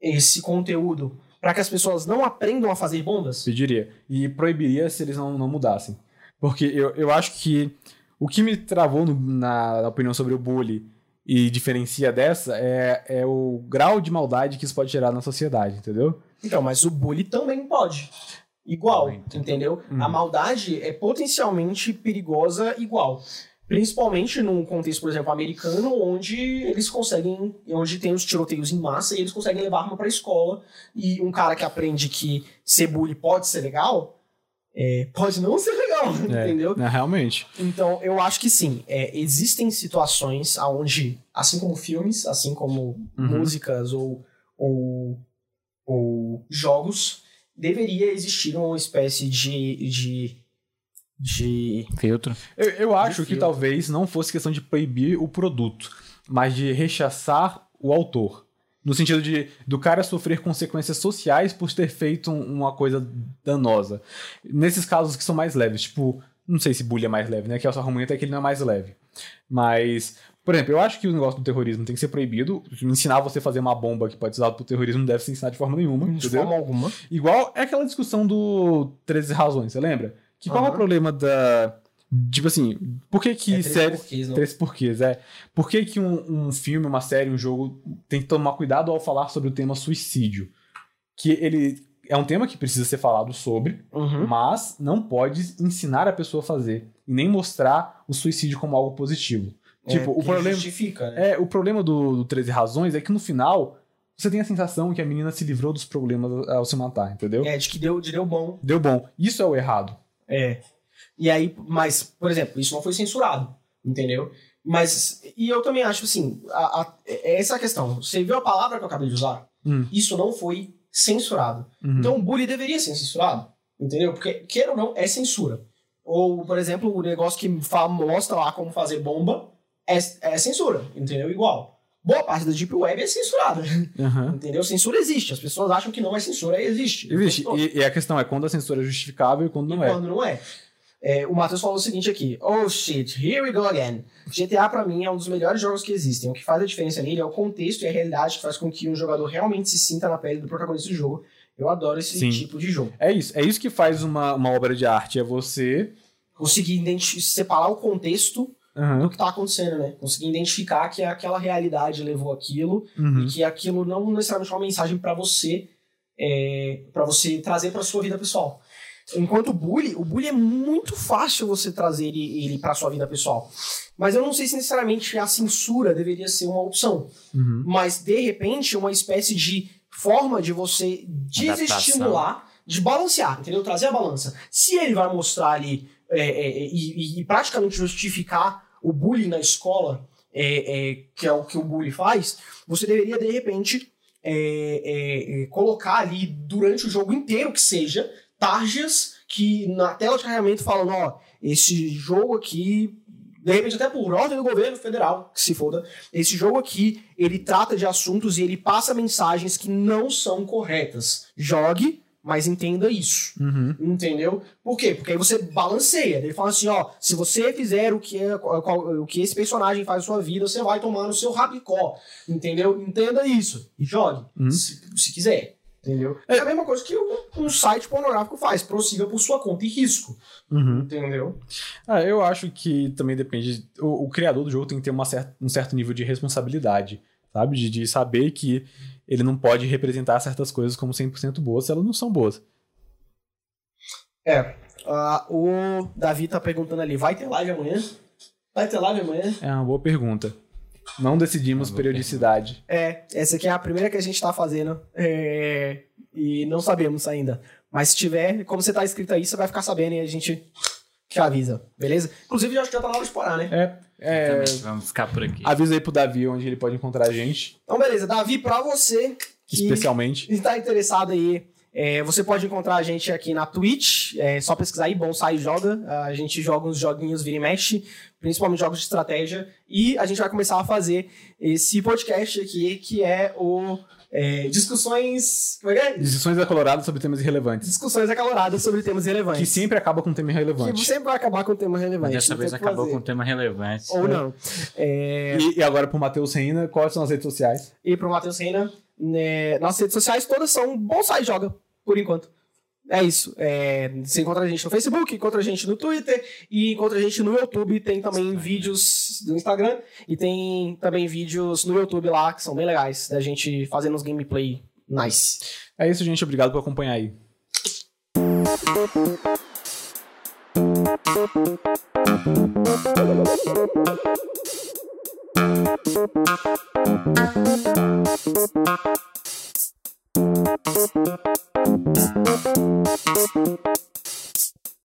esse 0.00 0.40
conteúdo 0.40 1.20
para 1.40 1.52
que 1.54 1.60
as 1.60 1.68
pessoas 1.68 2.06
não 2.06 2.24
aprendam 2.24 2.70
a 2.70 2.74
fazer 2.74 3.02
bombas? 3.02 3.44
Pediria. 3.44 3.90
E 4.08 4.28
proibiria 4.30 4.88
se 4.90 5.02
eles 5.02 5.16
não, 5.18 5.36
não 5.38 5.46
mudassem. 5.46 5.96
Porque 6.40 6.64
eu, 6.64 6.90
eu 6.94 7.10
acho 7.10 7.32
que 7.40 7.70
o 8.18 8.26
que 8.28 8.42
me 8.42 8.56
travou 8.56 9.04
no- 9.04 9.18
na, 9.18 9.82
na 9.82 9.88
opinião 9.88 10.14
sobre 10.14 10.34
o 10.34 10.38
bully 10.38 10.86
e 11.26 11.50
diferencia 11.50 12.10
dessa 12.12 12.56
é, 12.56 13.04
é 13.08 13.26
o 13.26 13.62
grau 13.68 14.00
de 14.00 14.10
maldade 14.10 14.56
que 14.58 14.64
isso 14.64 14.74
pode 14.74 14.90
gerar 14.90 15.12
na 15.12 15.20
sociedade, 15.20 15.76
entendeu? 15.76 16.20
Então, 16.42 16.62
mas 16.62 16.84
o 16.84 16.90
bullying 16.90 17.24
também 17.24 17.66
pode. 17.66 18.10
Igual, 18.64 19.10
entendeu? 19.10 19.82
Uhum. 19.90 20.02
A 20.02 20.08
maldade 20.08 20.80
é 20.82 20.92
potencialmente 20.92 21.92
perigosa 21.92 22.74
igual. 22.78 23.22
Principalmente 23.66 24.40
num 24.40 24.64
contexto, 24.64 25.00
por 25.02 25.10
exemplo, 25.10 25.30
americano, 25.30 25.94
onde 26.02 26.38
eles 26.62 26.88
conseguem, 26.88 27.54
onde 27.68 27.98
tem 27.98 28.12
os 28.14 28.24
tiroteios 28.24 28.72
em 28.72 28.78
massa 28.78 29.14
e 29.14 29.20
eles 29.20 29.32
conseguem 29.32 29.62
levar 29.62 29.80
arma 29.82 29.96
pra 29.96 30.08
escola. 30.08 30.62
E 30.96 31.20
um 31.20 31.30
cara 31.30 31.54
que 31.54 31.64
aprende 31.64 32.08
que 32.08 32.46
ser 32.64 32.86
bully 32.86 33.14
pode 33.14 33.46
ser 33.46 33.60
legal, 33.60 34.18
é, 34.74 35.08
pode 35.12 35.40
não 35.40 35.58
ser 35.58 35.72
legal, 35.72 35.87
entendeu? 36.24 36.74
É, 36.78 36.88
realmente. 36.88 37.46
Então, 37.58 38.00
eu 38.02 38.20
acho 38.20 38.40
que 38.40 38.48
sim. 38.50 38.82
é, 38.86 39.16
existem 39.18 39.70
situações 39.70 40.56
onde, 40.58 41.18
assim 41.34 41.58
como 41.58 41.74
filmes, 41.76 42.26
assim 42.26 42.54
como 42.54 42.96
Uhum. 43.16 43.38
músicas 43.38 43.92
ou, 43.92 44.24
ou, 44.56 45.18
ou 45.86 46.46
jogos, 46.50 47.22
deveria 47.56 48.12
existir 48.12 48.56
uma 48.56 48.76
espécie 48.76 49.28
de. 49.28 49.76
de, 49.88 50.36
de 51.18 51.86
Filtro. 51.98 52.36
Eu, 52.56 52.70
eu 52.70 52.96
acho 52.96 53.22
que 53.22 53.28
filtro. 53.30 53.40
talvez 53.40 53.88
não 53.88 54.06
fosse 54.06 54.32
questão 54.32 54.52
de 54.52 54.60
proibir 54.60 55.16
o 55.16 55.28
produto, 55.28 55.90
mas 56.28 56.54
de 56.54 56.72
rechaçar 56.72 57.68
o 57.80 57.92
autor. 57.92 58.47
No 58.88 58.94
sentido 58.94 59.20
de 59.22 59.48
do 59.66 59.78
cara 59.78 60.02
sofrer 60.02 60.40
consequências 60.40 60.96
sociais 60.96 61.52
por 61.52 61.70
ter 61.72 61.88
feito 61.88 62.30
um- 62.30 62.42
uma 62.54 62.72
coisa 62.72 63.06
danosa. 63.44 64.00
Nesses 64.44 64.84
casos 64.84 65.14
que 65.14 65.22
são 65.22 65.34
mais 65.34 65.54
leves, 65.54 65.82
tipo, 65.82 66.22
não 66.46 66.58
sei 66.58 66.72
se 66.74 66.82
bullying 66.82 67.04
é 67.04 67.08
mais 67.08 67.28
leve, 67.28 67.46
né? 67.48 67.58
Que 67.58 67.66
é 67.66 67.70
o 67.70 67.78
argumento 67.78 68.04
até 68.12 68.16
que 68.16 68.24
ele 68.24 68.32
não 68.32 68.38
é 68.38 68.40
mais 68.42 68.60
leve. 68.60 68.96
Mas, 69.50 70.16
por 70.44 70.54
exemplo, 70.54 70.72
eu 70.72 70.80
acho 70.80 71.00
que 71.00 71.06
o 71.08 71.12
negócio 71.12 71.38
do 71.40 71.44
terrorismo 71.44 71.84
tem 71.84 71.94
que 71.94 72.00
ser 72.00 72.08
proibido. 72.08 72.62
Ensinar 72.82 73.20
você 73.20 73.38
a 73.38 73.42
fazer 73.42 73.60
uma 73.60 73.74
bomba 73.74 74.08
que 74.08 74.16
pode 74.16 74.34
ser 74.34 74.42
usada 74.42 74.54
pro 74.56 74.64
terrorismo 74.64 75.00
não 75.00 75.06
deve 75.06 75.22
ser 75.22 75.32
ensinado 75.32 75.52
de 75.52 75.58
forma 75.58 75.76
nenhuma. 75.76 76.06
de 76.06 76.12
entendeu? 76.26 76.42
forma 76.42 76.56
alguma. 76.56 76.92
Igual 77.10 77.52
é 77.54 77.62
aquela 77.62 77.84
discussão 77.84 78.26
do 78.26 78.92
13 79.04 79.32
razões, 79.32 79.72
você 79.72 79.80
lembra? 79.80 80.14
Que 80.40 80.48
qual 80.48 80.64
é 80.64 80.68
o 80.68 80.72
problema 80.72 81.10
da. 81.12 81.76
Tipo 82.30 82.46
assim, 82.48 82.78
por 83.10 83.20
que 83.22 83.34
que 83.34 83.50
É 83.52 83.58
três 83.60 83.66
séries. 83.66 84.00
porquês, 84.00 84.28
não? 84.28 84.34
Três 84.34 84.54
porquês, 84.54 85.00
é. 85.02 85.20
Por 85.54 85.68
que, 85.68 85.84
que 85.84 86.00
um, 86.00 86.46
um 86.48 86.52
filme, 86.52 86.86
uma 86.86 87.00
série, 87.02 87.28
um 87.28 87.36
jogo 87.36 87.82
tem 88.08 88.20
que 88.20 88.26
tomar 88.26 88.52
cuidado 88.54 88.90
ao 88.90 88.98
falar 88.98 89.28
sobre 89.28 89.50
o 89.50 89.52
tema 89.52 89.74
suicídio? 89.74 90.48
Que 91.16 91.32
ele 91.32 91.86
é 92.08 92.16
um 92.16 92.24
tema 92.24 92.46
que 92.46 92.56
precisa 92.56 92.86
ser 92.86 92.96
falado 92.96 93.32
sobre, 93.34 93.84
Uhum. 93.92 94.26
mas 94.26 94.76
não 94.80 95.02
pode 95.02 95.54
ensinar 95.60 96.08
a 96.08 96.12
pessoa 96.12 96.42
a 96.42 96.46
fazer. 96.46 96.88
E 97.06 97.12
nem 97.12 97.28
mostrar 97.28 98.02
o 98.08 98.14
suicídio 98.14 98.58
como 98.58 98.74
algo 98.74 98.96
positivo. 98.96 99.52
Tipo, 99.86 100.00
É, 100.00 100.08
o 100.10 100.14
porque 100.14 100.24
problema. 100.30 100.52
Justifica, 100.54 101.10
né? 101.10 101.30
É, 101.32 101.38
o 101.38 101.46
problema 101.46 101.82
do, 101.82 102.16
do 102.16 102.24
13 102.24 102.50
Razões 102.50 102.94
é 102.94 103.00
que 103.02 103.12
no 103.12 103.18
final 103.18 103.78
você 104.16 104.30
tem 104.30 104.40
a 104.40 104.44
sensação 104.44 104.94
que 104.94 105.02
a 105.02 105.04
menina 105.04 105.30
se 105.30 105.44
livrou 105.44 105.72
dos 105.74 105.84
problemas 105.84 106.48
ao 106.48 106.64
se 106.64 106.74
matar, 106.74 107.12
entendeu? 107.12 107.44
É, 107.44 107.56
de 107.58 107.68
que 107.68 107.78
deu, 107.78 108.00
de 108.00 108.12
deu 108.12 108.24
bom. 108.24 108.58
Deu 108.62 108.80
bom. 108.80 109.06
Isso 109.18 109.42
é 109.42 109.44
o 109.44 109.54
errado. 109.54 109.94
É. 110.26 110.60
E 111.18 111.30
aí, 111.30 111.54
mas, 111.66 112.02
por 112.02 112.30
exemplo, 112.30 112.60
isso 112.60 112.74
não 112.74 112.82
foi 112.82 112.92
censurado, 112.92 113.54
entendeu? 113.84 114.30
Mas, 114.64 115.22
e 115.36 115.48
eu 115.48 115.62
também 115.62 115.82
acho 115.82 116.04
assim, 116.04 116.42
a, 116.50 116.80
a- 116.82 116.94
é 117.06 117.38
essa 117.40 117.56
a 117.56 117.58
questão. 117.58 117.96
Você 118.02 118.22
viu 118.22 118.36
a 118.36 118.40
palavra 118.40 118.76
que 118.78 118.84
eu 118.84 118.88
acabei 118.88 119.08
de 119.08 119.14
usar? 119.14 119.48
Hum. 119.64 119.86
Isso 119.92 120.16
não 120.16 120.32
foi 120.32 120.74
censurado. 120.92 121.66
Uhum. 121.82 121.98
Então 121.98 122.16
o 122.16 122.22
bullying 122.22 122.46
deveria 122.46 122.78
ser 122.78 122.94
censurado, 122.94 123.48
entendeu? 123.80 124.12
Porque, 124.12 124.34
queira 124.40 124.72
ou 124.72 124.76
não, 124.76 124.92
é 124.96 125.06
censura. 125.06 125.60
Ou, 126.04 126.44
por 126.44 126.58
exemplo, 126.58 126.94
o 126.94 127.02
negócio 127.02 127.38
que 127.38 127.60
fala, 127.60 127.88
mostra 127.88 128.36
lá 128.36 128.52
como 128.52 128.70
fazer 128.72 128.98
bomba 129.00 129.48
é, 129.86 129.96
é 130.22 130.38
censura, 130.38 130.84
entendeu? 130.94 131.30
Igual. 131.30 131.76
Boa 132.02 132.22
parte 132.22 132.46
da 132.46 132.52
Deep 132.52 132.74
Web 132.74 133.02
é 133.02 133.06
censurada, 133.06 133.62
Uhum. 133.98 134.28
entendeu? 134.36 134.62
Censura 134.62 134.96
existe. 134.98 135.32
As 135.32 135.40
pessoas 135.40 135.70
acham 135.70 135.92
que 135.92 136.00
não 136.00 136.16
é 136.16 136.20
censura, 136.20 136.60
existe. 136.62 137.12
Existe. 137.12 137.40
Então, 137.42 137.58
E, 137.58 137.76
e 137.76 137.84
a 137.84 137.90
questão 137.90 138.18
é 138.18 138.24
quando 138.24 138.46
a 138.46 138.48
censura 138.48 138.80
é 138.80 138.84
justificável 138.84 139.46
e 139.46 139.50
quando 139.50 139.72
e 139.72 139.76
não 139.76 139.84
é. 139.84 139.90
quando 139.90 140.08
não 140.08 140.24
é. 140.24 140.40
É, 141.00 141.26
o 141.26 141.34
Matheus 141.34 141.60
falou 141.60 141.76
o 141.76 141.80
seguinte 141.80 142.10
aqui. 142.10 142.36
Oh 142.40 142.68
shit, 142.68 143.16
here 143.24 143.40
we 143.42 143.52
go 143.52 143.64
again. 143.66 144.04
GTA 144.26 144.68
pra 144.68 144.84
mim 144.84 145.04
é 145.04 145.10
um 145.10 145.16
dos 145.16 145.28
melhores 145.28 145.60
jogos 145.60 145.82
que 145.82 145.92
existem. 145.92 146.28
O 146.30 146.32
que 146.32 146.42
faz 146.44 146.60
a 146.62 146.66
diferença 146.66 147.00
nele 147.02 147.20
é 147.20 147.24
o 147.24 147.30
contexto 147.30 147.82
e 147.82 147.86
a 147.88 147.92
realidade 147.92 148.36
que 148.36 148.42
faz 148.42 148.56
com 148.56 148.70
que 148.70 148.88
um 148.88 148.96
jogador 148.96 149.26
realmente 149.26 149.68
se 149.70 149.78
sinta 149.78 150.08
na 150.08 150.18
pele 150.18 150.40
do 150.40 150.48
protagonista 150.48 150.88
do 150.88 150.94
jogo. 150.94 151.24
Eu 151.56 151.68
adoro 151.68 151.98
esse 152.00 152.18
Sim. 152.18 152.30
tipo 152.30 152.58
de 152.58 152.70
jogo. 152.70 152.92
É 152.98 153.12
isso. 153.12 153.32
É 153.38 153.42
isso 153.42 153.60
que 153.60 153.70
faz 153.70 154.02
uma, 154.02 154.34
uma 154.34 154.50
obra 154.50 154.74
de 154.74 154.86
arte. 154.86 155.18
É 155.20 155.22
você. 155.22 155.92
Conseguir 156.34 156.82
separar 157.20 157.68
o 157.68 157.76
contexto 157.76 158.54
do 158.74 158.82
Uhum. 158.82 159.08
que 159.08 159.16
tá 159.18 159.28
acontecendo, 159.28 159.76
né? 159.78 159.96
Conseguir 159.98 160.28
identificar 160.28 160.88
que 160.88 161.02
aquela 161.02 161.36
realidade 161.38 162.00
levou 162.04 162.32
aquilo 162.32 162.84
Uhum. 162.96 163.24
e 163.24 163.26
que 163.26 163.42
aquilo 163.42 163.84
não 163.84 164.08
necessariamente 164.12 164.52
é 164.52 164.54
uma 164.56 164.64
mensagem 164.64 164.98
pra 164.98 165.14
você 165.14 165.68
é, 166.20 166.80
para 166.92 167.04
você 167.04 167.38
trazer 167.38 167.70
pra 167.70 167.82
sua 167.84 168.02
vida 168.02 168.18
pessoal. 168.18 168.60
Enquanto 169.16 169.48
o 169.48 169.52
bully, 169.54 169.94
o 169.94 170.04
bully 170.04 170.28
é 170.28 170.32
muito 170.32 170.94
fácil 170.94 171.46
você 171.46 171.72
trazer 171.72 172.08
ele, 172.08 172.44
ele 172.44 172.58
para 172.58 172.74
sua 172.74 172.90
vida 172.90 173.06
pessoal. 173.06 173.50
Mas 173.96 174.14
eu 174.14 174.22
não 174.22 174.32
sei 174.32 174.46
se 174.46 174.54
necessariamente 174.54 175.16
a 175.18 175.26
censura 175.26 175.94
deveria 175.94 176.28
ser 176.28 176.46
uma 176.46 176.62
opção. 176.62 177.08
Uhum. 177.34 177.64
Mas, 177.66 177.98
de 178.02 178.20
repente, 178.20 178.76
uma 178.76 178.90
espécie 178.92 179.34
de 179.34 179.70
forma 179.90 180.42
de 180.42 180.52
você 180.52 181.04
desestimular, 181.08 182.46
de 182.66 182.80
balancear, 182.80 183.40
entendeu? 183.40 183.62
Trazer 183.62 183.86
a 183.86 183.92
balança. 183.92 184.34
Se 184.50 184.76
ele 184.76 184.94
vai 184.94 185.12
mostrar 185.12 185.52
ali 185.52 185.88
é, 186.10 186.20
é, 186.20 186.66
e, 186.66 187.16
e- 187.16 187.20
e 187.20 187.24
praticamente 187.24 187.76
justificar 187.76 188.62
o 188.82 188.92
bullying 188.92 189.28
na 189.28 189.40
escola, 189.40 190.06
é, 190.32 190.90
é, 190.90 190.94
que 191.14 191.26
é 191.26 191.32
o 191.32 191.44
que 191.44 191.58
o 191.58 191.64
bully 191.64 191.90
faz, 191.90 192.38
você 192.66 192.86
deveria, 192.86 193.18
de 193.18 193.30
repente, 193.30 193.90
é, 194.22 194.32
é, 194.32 195.42
é, 195.42 195.46
colocar 195.46 195.96
ali 195.96 196.26
durante 196.26 196.86
o 196.86 196.90
jogo 196.90 197.12
inteiro 197.12 197.52
que 197.52 197.60
seja 197.60 198.08
tarjas 198.38 199.14
que 199.26 199.66
na 199.68 199.94
tela 199.94 200.16
de 200.16 200.24
carregamento 200.24 200.62
falam, 200.62 200.88
ó, 200.88 201.18
esse 201.42 201.88
jogo 201.90 202.34
aqui, 202.36 202.96
de 203.42 203.52
repente 203.52 203.76
até 203.76 203.88
por 203.88 204.12
ordem 204.14 204.36
do 204.38 204.44
governo 204.44 204.76
federal, 204.76 205.30
que 205.34 205.40
se 205.40 205.54
foda, 205.54 205.84
esse 206.12 206.36
jogo 206.36 206.58
aqui, 206.58 207.02
ele 207.16 207.38
trata 207.38 207.76
de 207.76 207.86
assuntos 207.86 208.38
e 208.38 208.42
ele 208.42 208.56
passa 208.56 208.94
mensagens 208.94 209.56
que 209.56 209.68
não 209.70 210.10
são 210.10 210.46
corretas. 210.46 211.26
Jogue, 211.36 212.02
mas 212.22 212.46
entenda 212.46 212.90
isso. 212.90 213.32
Uhum. 213.40 213.74
Entendeu? 213.80 214.42
Por 214.62 214.76
quê? 214.76 214.94
Porque 214.94 215.12
aí 215.12 215.16
você 215.18 215.38
balanceia. 215.40 216.16
Ele 216.18 216.34
fala 216.34 216.50
assim, 216.50 216.68
ó, 216.68 216.90
se 217.00 217.14
você 217.14 217.52
fizer 217.52 217.94
o 217.94 218.00
que, 218.00 218.18
é, 218.18 218.34
o 218.34 219.06
que 219.06 219.22
esse 219.22 219.34
personagem 219.34 219.84
faz 219.84 220.02
na 220.02 220.06
sua 220.06 220.20
vida, 220.20 220.46
você 220.46 220.62
vai 220.62 220.80
tomar 220.80 221.06
no 221.06 221.12
seu 221.14 221.30
rabicó. 221.32 221.96
Entendeu? 222.28 222.82
Entenda 222.82 223.26
isso. 223.26 223.70
E 223.78 223.84
jogue, 223.84 224.24
Uhum. 224.38 224.50
se, 224.50 224.80
se 224.96 225.12
quiser. 225.12 225.57
Entendeu? 225.80 226.18
É 226.26 226.38
a 226.40 226.44
mesma 226.44 226.64
coisa 226.64 226.82
que 226.84 226.94
um, 227.36 227.48
site 227.48 227.88
pornográfico 227.88 228.36
faz. 228.36 228.62
Prossiga 228.62 229.06
por 229.06 229.18
sua 229.20 229.38
conta 229.40 229.64
e 229.64 229.68
risco. 229.68 230.18
Uhum. 230.50 230.80
Entendeu? 230.80 231.38
Ah, 231.86 232.02
eu 232.02 232.20
acho 232.22 232.50
que 232.50 232.90
também 232.90 233.14
depende. 233.16 233.64
O, 233.80 234.04
o 234.04 234.08
criador 234.10 234.44
do 234.44 234.50
jogo 234.50 234.66
tem 234.66 234.78
que 234.78 234.84
ter 234.84 234.90
uma 234.90 235.04
cer- 235.04 235.34
um 235.40 235.48
certo 235.48 235.76
nível 235.76 235.94
de 235.94 236.02
responsabilidade, 236.04 237.00
sabe? 237.32 237.56
De, 237.56 237.70
de 237.70 237.86
saber 237.86 238.32
que 238.32 238.66
ele 239.06 239.22
não 239.22 239.36
pode 239.38 239.66
representar 239.66 240.18
certas 240.20 240.50
coisas 240.50 240.76
como 240.76 240.92
100% 240.92 241.40
boas 241.40 241.66
se 241.66 241.72
elas 241.72 241.84
não 241.84 241.92
são 241.92 242.10
boas. 242.10 242.42
É. 244.26 244.56
ah, 244.86 245.26
o 245.30 245.88
Davi 245.96 246.28
tá 246.28 246.38
perguntando 246.40 246.82
ali, 246.82 246.96
vai 246.96 247.14
ter 247.14 247.26
live 247.28 247.52
amanhã? 247.52 247.82
Vai 248.54 248.68
ter 248.68 248.78
live 248.78 249.00
amanhã? 249.00 249.32
É 249.40 249.50
uma 249.54 249.64
boa 249.64 249.78
pergunta. 249.78 250.34
Não 250.98 251.16
decidimos 251.18 251.70
boa 251.70 251.76
periodicidade. 251.78 252.64
É, 252.68 253.02
essa 253.14 253.36
aqui 253.36 253.46
é 253.48 253.50
a 253.50 253.58
primeira 253.58 253.88
que 253.90 253.96
a 253.96 254.02
gente 254.02 254.20
tá 254.20 254.32
fazendo. 254.32 254.80
é, 254.94 255.82
e 256.12 256.44
não 256.46 256.60
sabemos 256.60 257.06
ainda. 257.06 257.40
Mas 257.70 257.90
se 257.90 257.96
tiver, 257.96 258.44
como 258.44 258.60
você 258.62 258.72
tá 258.72 258.84
escrito 258.84 259.12
aí, 259.14 259.24
você 259.24 259.36
vai 259.36 259.46
ficar 259.46 259.62
sabendo 259.62 259.94
e 259.94 260.00
a 260.00 260.06
gente 260.06 260.42
te 261.08 261.20
avisa, 261.20 261.62
beleza? 261.78 262.10
Inclusive, 262.26 262.54
já 262.54 262.62
acho 262.62 262.70
que 262.70 262.76
já 262.76 262.82
tá 262.82 262.88
na 262.88 262.96
hora 262.96 263.04
de 263.06 263.10
parar, 263.12 263.36
né? 263.36 263.48
É, 263.52 263.78
é, 264.00 264.28
Também, 264.44 264.56
vamos 264.62 264.86
ficar 264.88 265.06
por 265.12 265.22
aqui. 265.22 265.42
avisa 265.44 265.74
aí 265.74 265.80
pro 265.80 265.92
Davi 265.92 266.26
onde 266.26 266.46
ele 266.46 266.56
pode 266.56 266.74
encontrar 266.76 267.08
a 267.08 267.12
gente, 267.12 267.60
Então, 267.64 267.78
beleza. 267.78 268.06
Davi, 268.06 268.38
pra 268.38 268.60
você 268.62 269.16
que 269.46 269.62
especialmente. 269.62 270.32
está 270.32 270.56
interessado 270.58 271.12
aí, 271.12 271.46
é, 271.80 272.02
você 272.02 272.24
pode 272.24 272.44
encontrar 272.44 272.74
a 272.74 272.82
gente 272.82 273.12
aqui 273.12 273.32
na 273.32 273.46
Twitch. 273.46 274.16
É 274.18 274.40
só 274.40 274.56
pesquisar 274.56 274.86
aí, 274.86 274.94
Bonsai 274.96 275.38
Joga. 275.38 275.80
A 276.04 276.12
gente 276.12 276.42
joga 276.42 276.66
uns 276.66 276.76
joguinhos 276.76 277.22
vira 277.22 277.36
e 277.36 277.40
mexe, 277.40 277.84
principalmente 278.20 278.58
jogos 278.58 278.78
de 278.78 278.84
estratégia. 278.84 279.48
E 279.68 279.96
a 279.96 280.04
gente 280.04 280.18
vai 280.18 280.28
começar 280.28 280.58
a 280.58 280.64
fazer 280.64 281.08
esse 281.40 281.80
podcast 281.80 282.40
aqui, 282.40 282.76
que 282.76 283.04
é 283.04 283.32
o 283.36 283.78
é, 284.10 284.48
Discussões. 284.48 285.58
Como 285.60 285.72
é 285.72 285.76
que 285.76 285.80
é? 285.86 285.98
Discussões 285.98 286.38
acaloradas 286.38 286.84
sobre 286.84 287.00
temas 287.00 287.20
irrelevantes. 287.20 287.68
Discussões 287.68 288.08
acaloradas 288.10 288.62
sobre 288.62 288.82
temas 288.82 289.04
relevantes. 289.06 289.40
Que 289.40 289.46
sempre 289.46 289.76
acaba 289.78 290.02
com 290.02 290.10
um 290.10 290.14
tema 290.14 290.28
Que 290.32 290.34
irrelevante. 290.34 290.84
sempre 290.84 291.04
vai 291.04 291.16
acabar 291.16 291.44
com 291.44 291.54
tema 291.54 291.78
relevante. 291.78 292.14
Dessa 292.14 292.30
não 292.34 292.38
vez 292.38 292.50
que 292.50 292.56
acabou 292.56 292.86
fazer. 292.86 292.90
com 292.92 292.96
um 292.98 293.02
tema 293.02 293.22
relevante. 293.22 293.84
Ou 293.90 294.08
não. 294.08 294.34
É, 294.76 295.36
E, 295.38 295.58
e 295.58 295.62
agora 295.62 295.86
pro 295.86 295.98
Matheus 295.98 296.34
Reina, 296.34 296.66
quais 296.66 296.92
são 296.92 297.02
as 297.02 297.10
redes 297.10 297.24
sociais? 297.24 297.72
e 297.84 297.96
pro 297.96 298.08
Matheus 298.08 298.38
Reina, 298.38 298.72
né, 298.98 299.58
nossas 299.58 299.80
redes 299.80 299.94
sociais 299.94 300.24
todas 300.24 300.50
são 300.50 300.76
Bonsai 300.76 301.22
Joga, 301.22 301.54
por 301.88 301.96
enquanto. 301.96 302.30
É 302.90 303.02
isso. 303.02 303.34
É, 303.38 303.88
você 304.04 304.20
encontra 304.20 304.44
a 304.44 304.48
gente 304.48 304.62
no 304.62 304.70
Facebook, 304.70 305.14
encontra 305.14 305.40
a 305.40 305.42
gente 305.42 305.66
no 305.66 305.74
Twitter 305.74 306.22
e 306.50 306.74
encontra 306.74 306.98
a 306.98 307.00
gente 307.00 307.22
no 307.22 307.32
YouTube. 307.32 307.80
Tem 307.80 308.02
também 308.02 308.36
vídeos 308.36 309.22
do 309.26 309.34
Instagram 309.34 309.78
e 310.06 310.18
tem 310.18 310.76
também 310.78 311.06
vídeos 311.06 311.64
no 311.64 311.78
YouTube 311.78 312.10
lá 312.10 312.34
que 312.34 312.42
são 312.42 312.54
bem 312.54 312.66
legais, 312.66 313.08
da 313.08 313.20
gente 313.20 313.64
fazendo 313.66 313.94
uns 313.94 314.02
gameplay 314.02 314.62
nice. 314.86 315.38
É 315.78 315.88
isso, 315.88 316.04
gente. 316.04 316.22
Obrigado 316.22 316.52
por 316.52 316.58
acompanhar 316.58 316.92
aí. 316.92 317.14
Thank 330.18 330.94
you. 333.36 333.87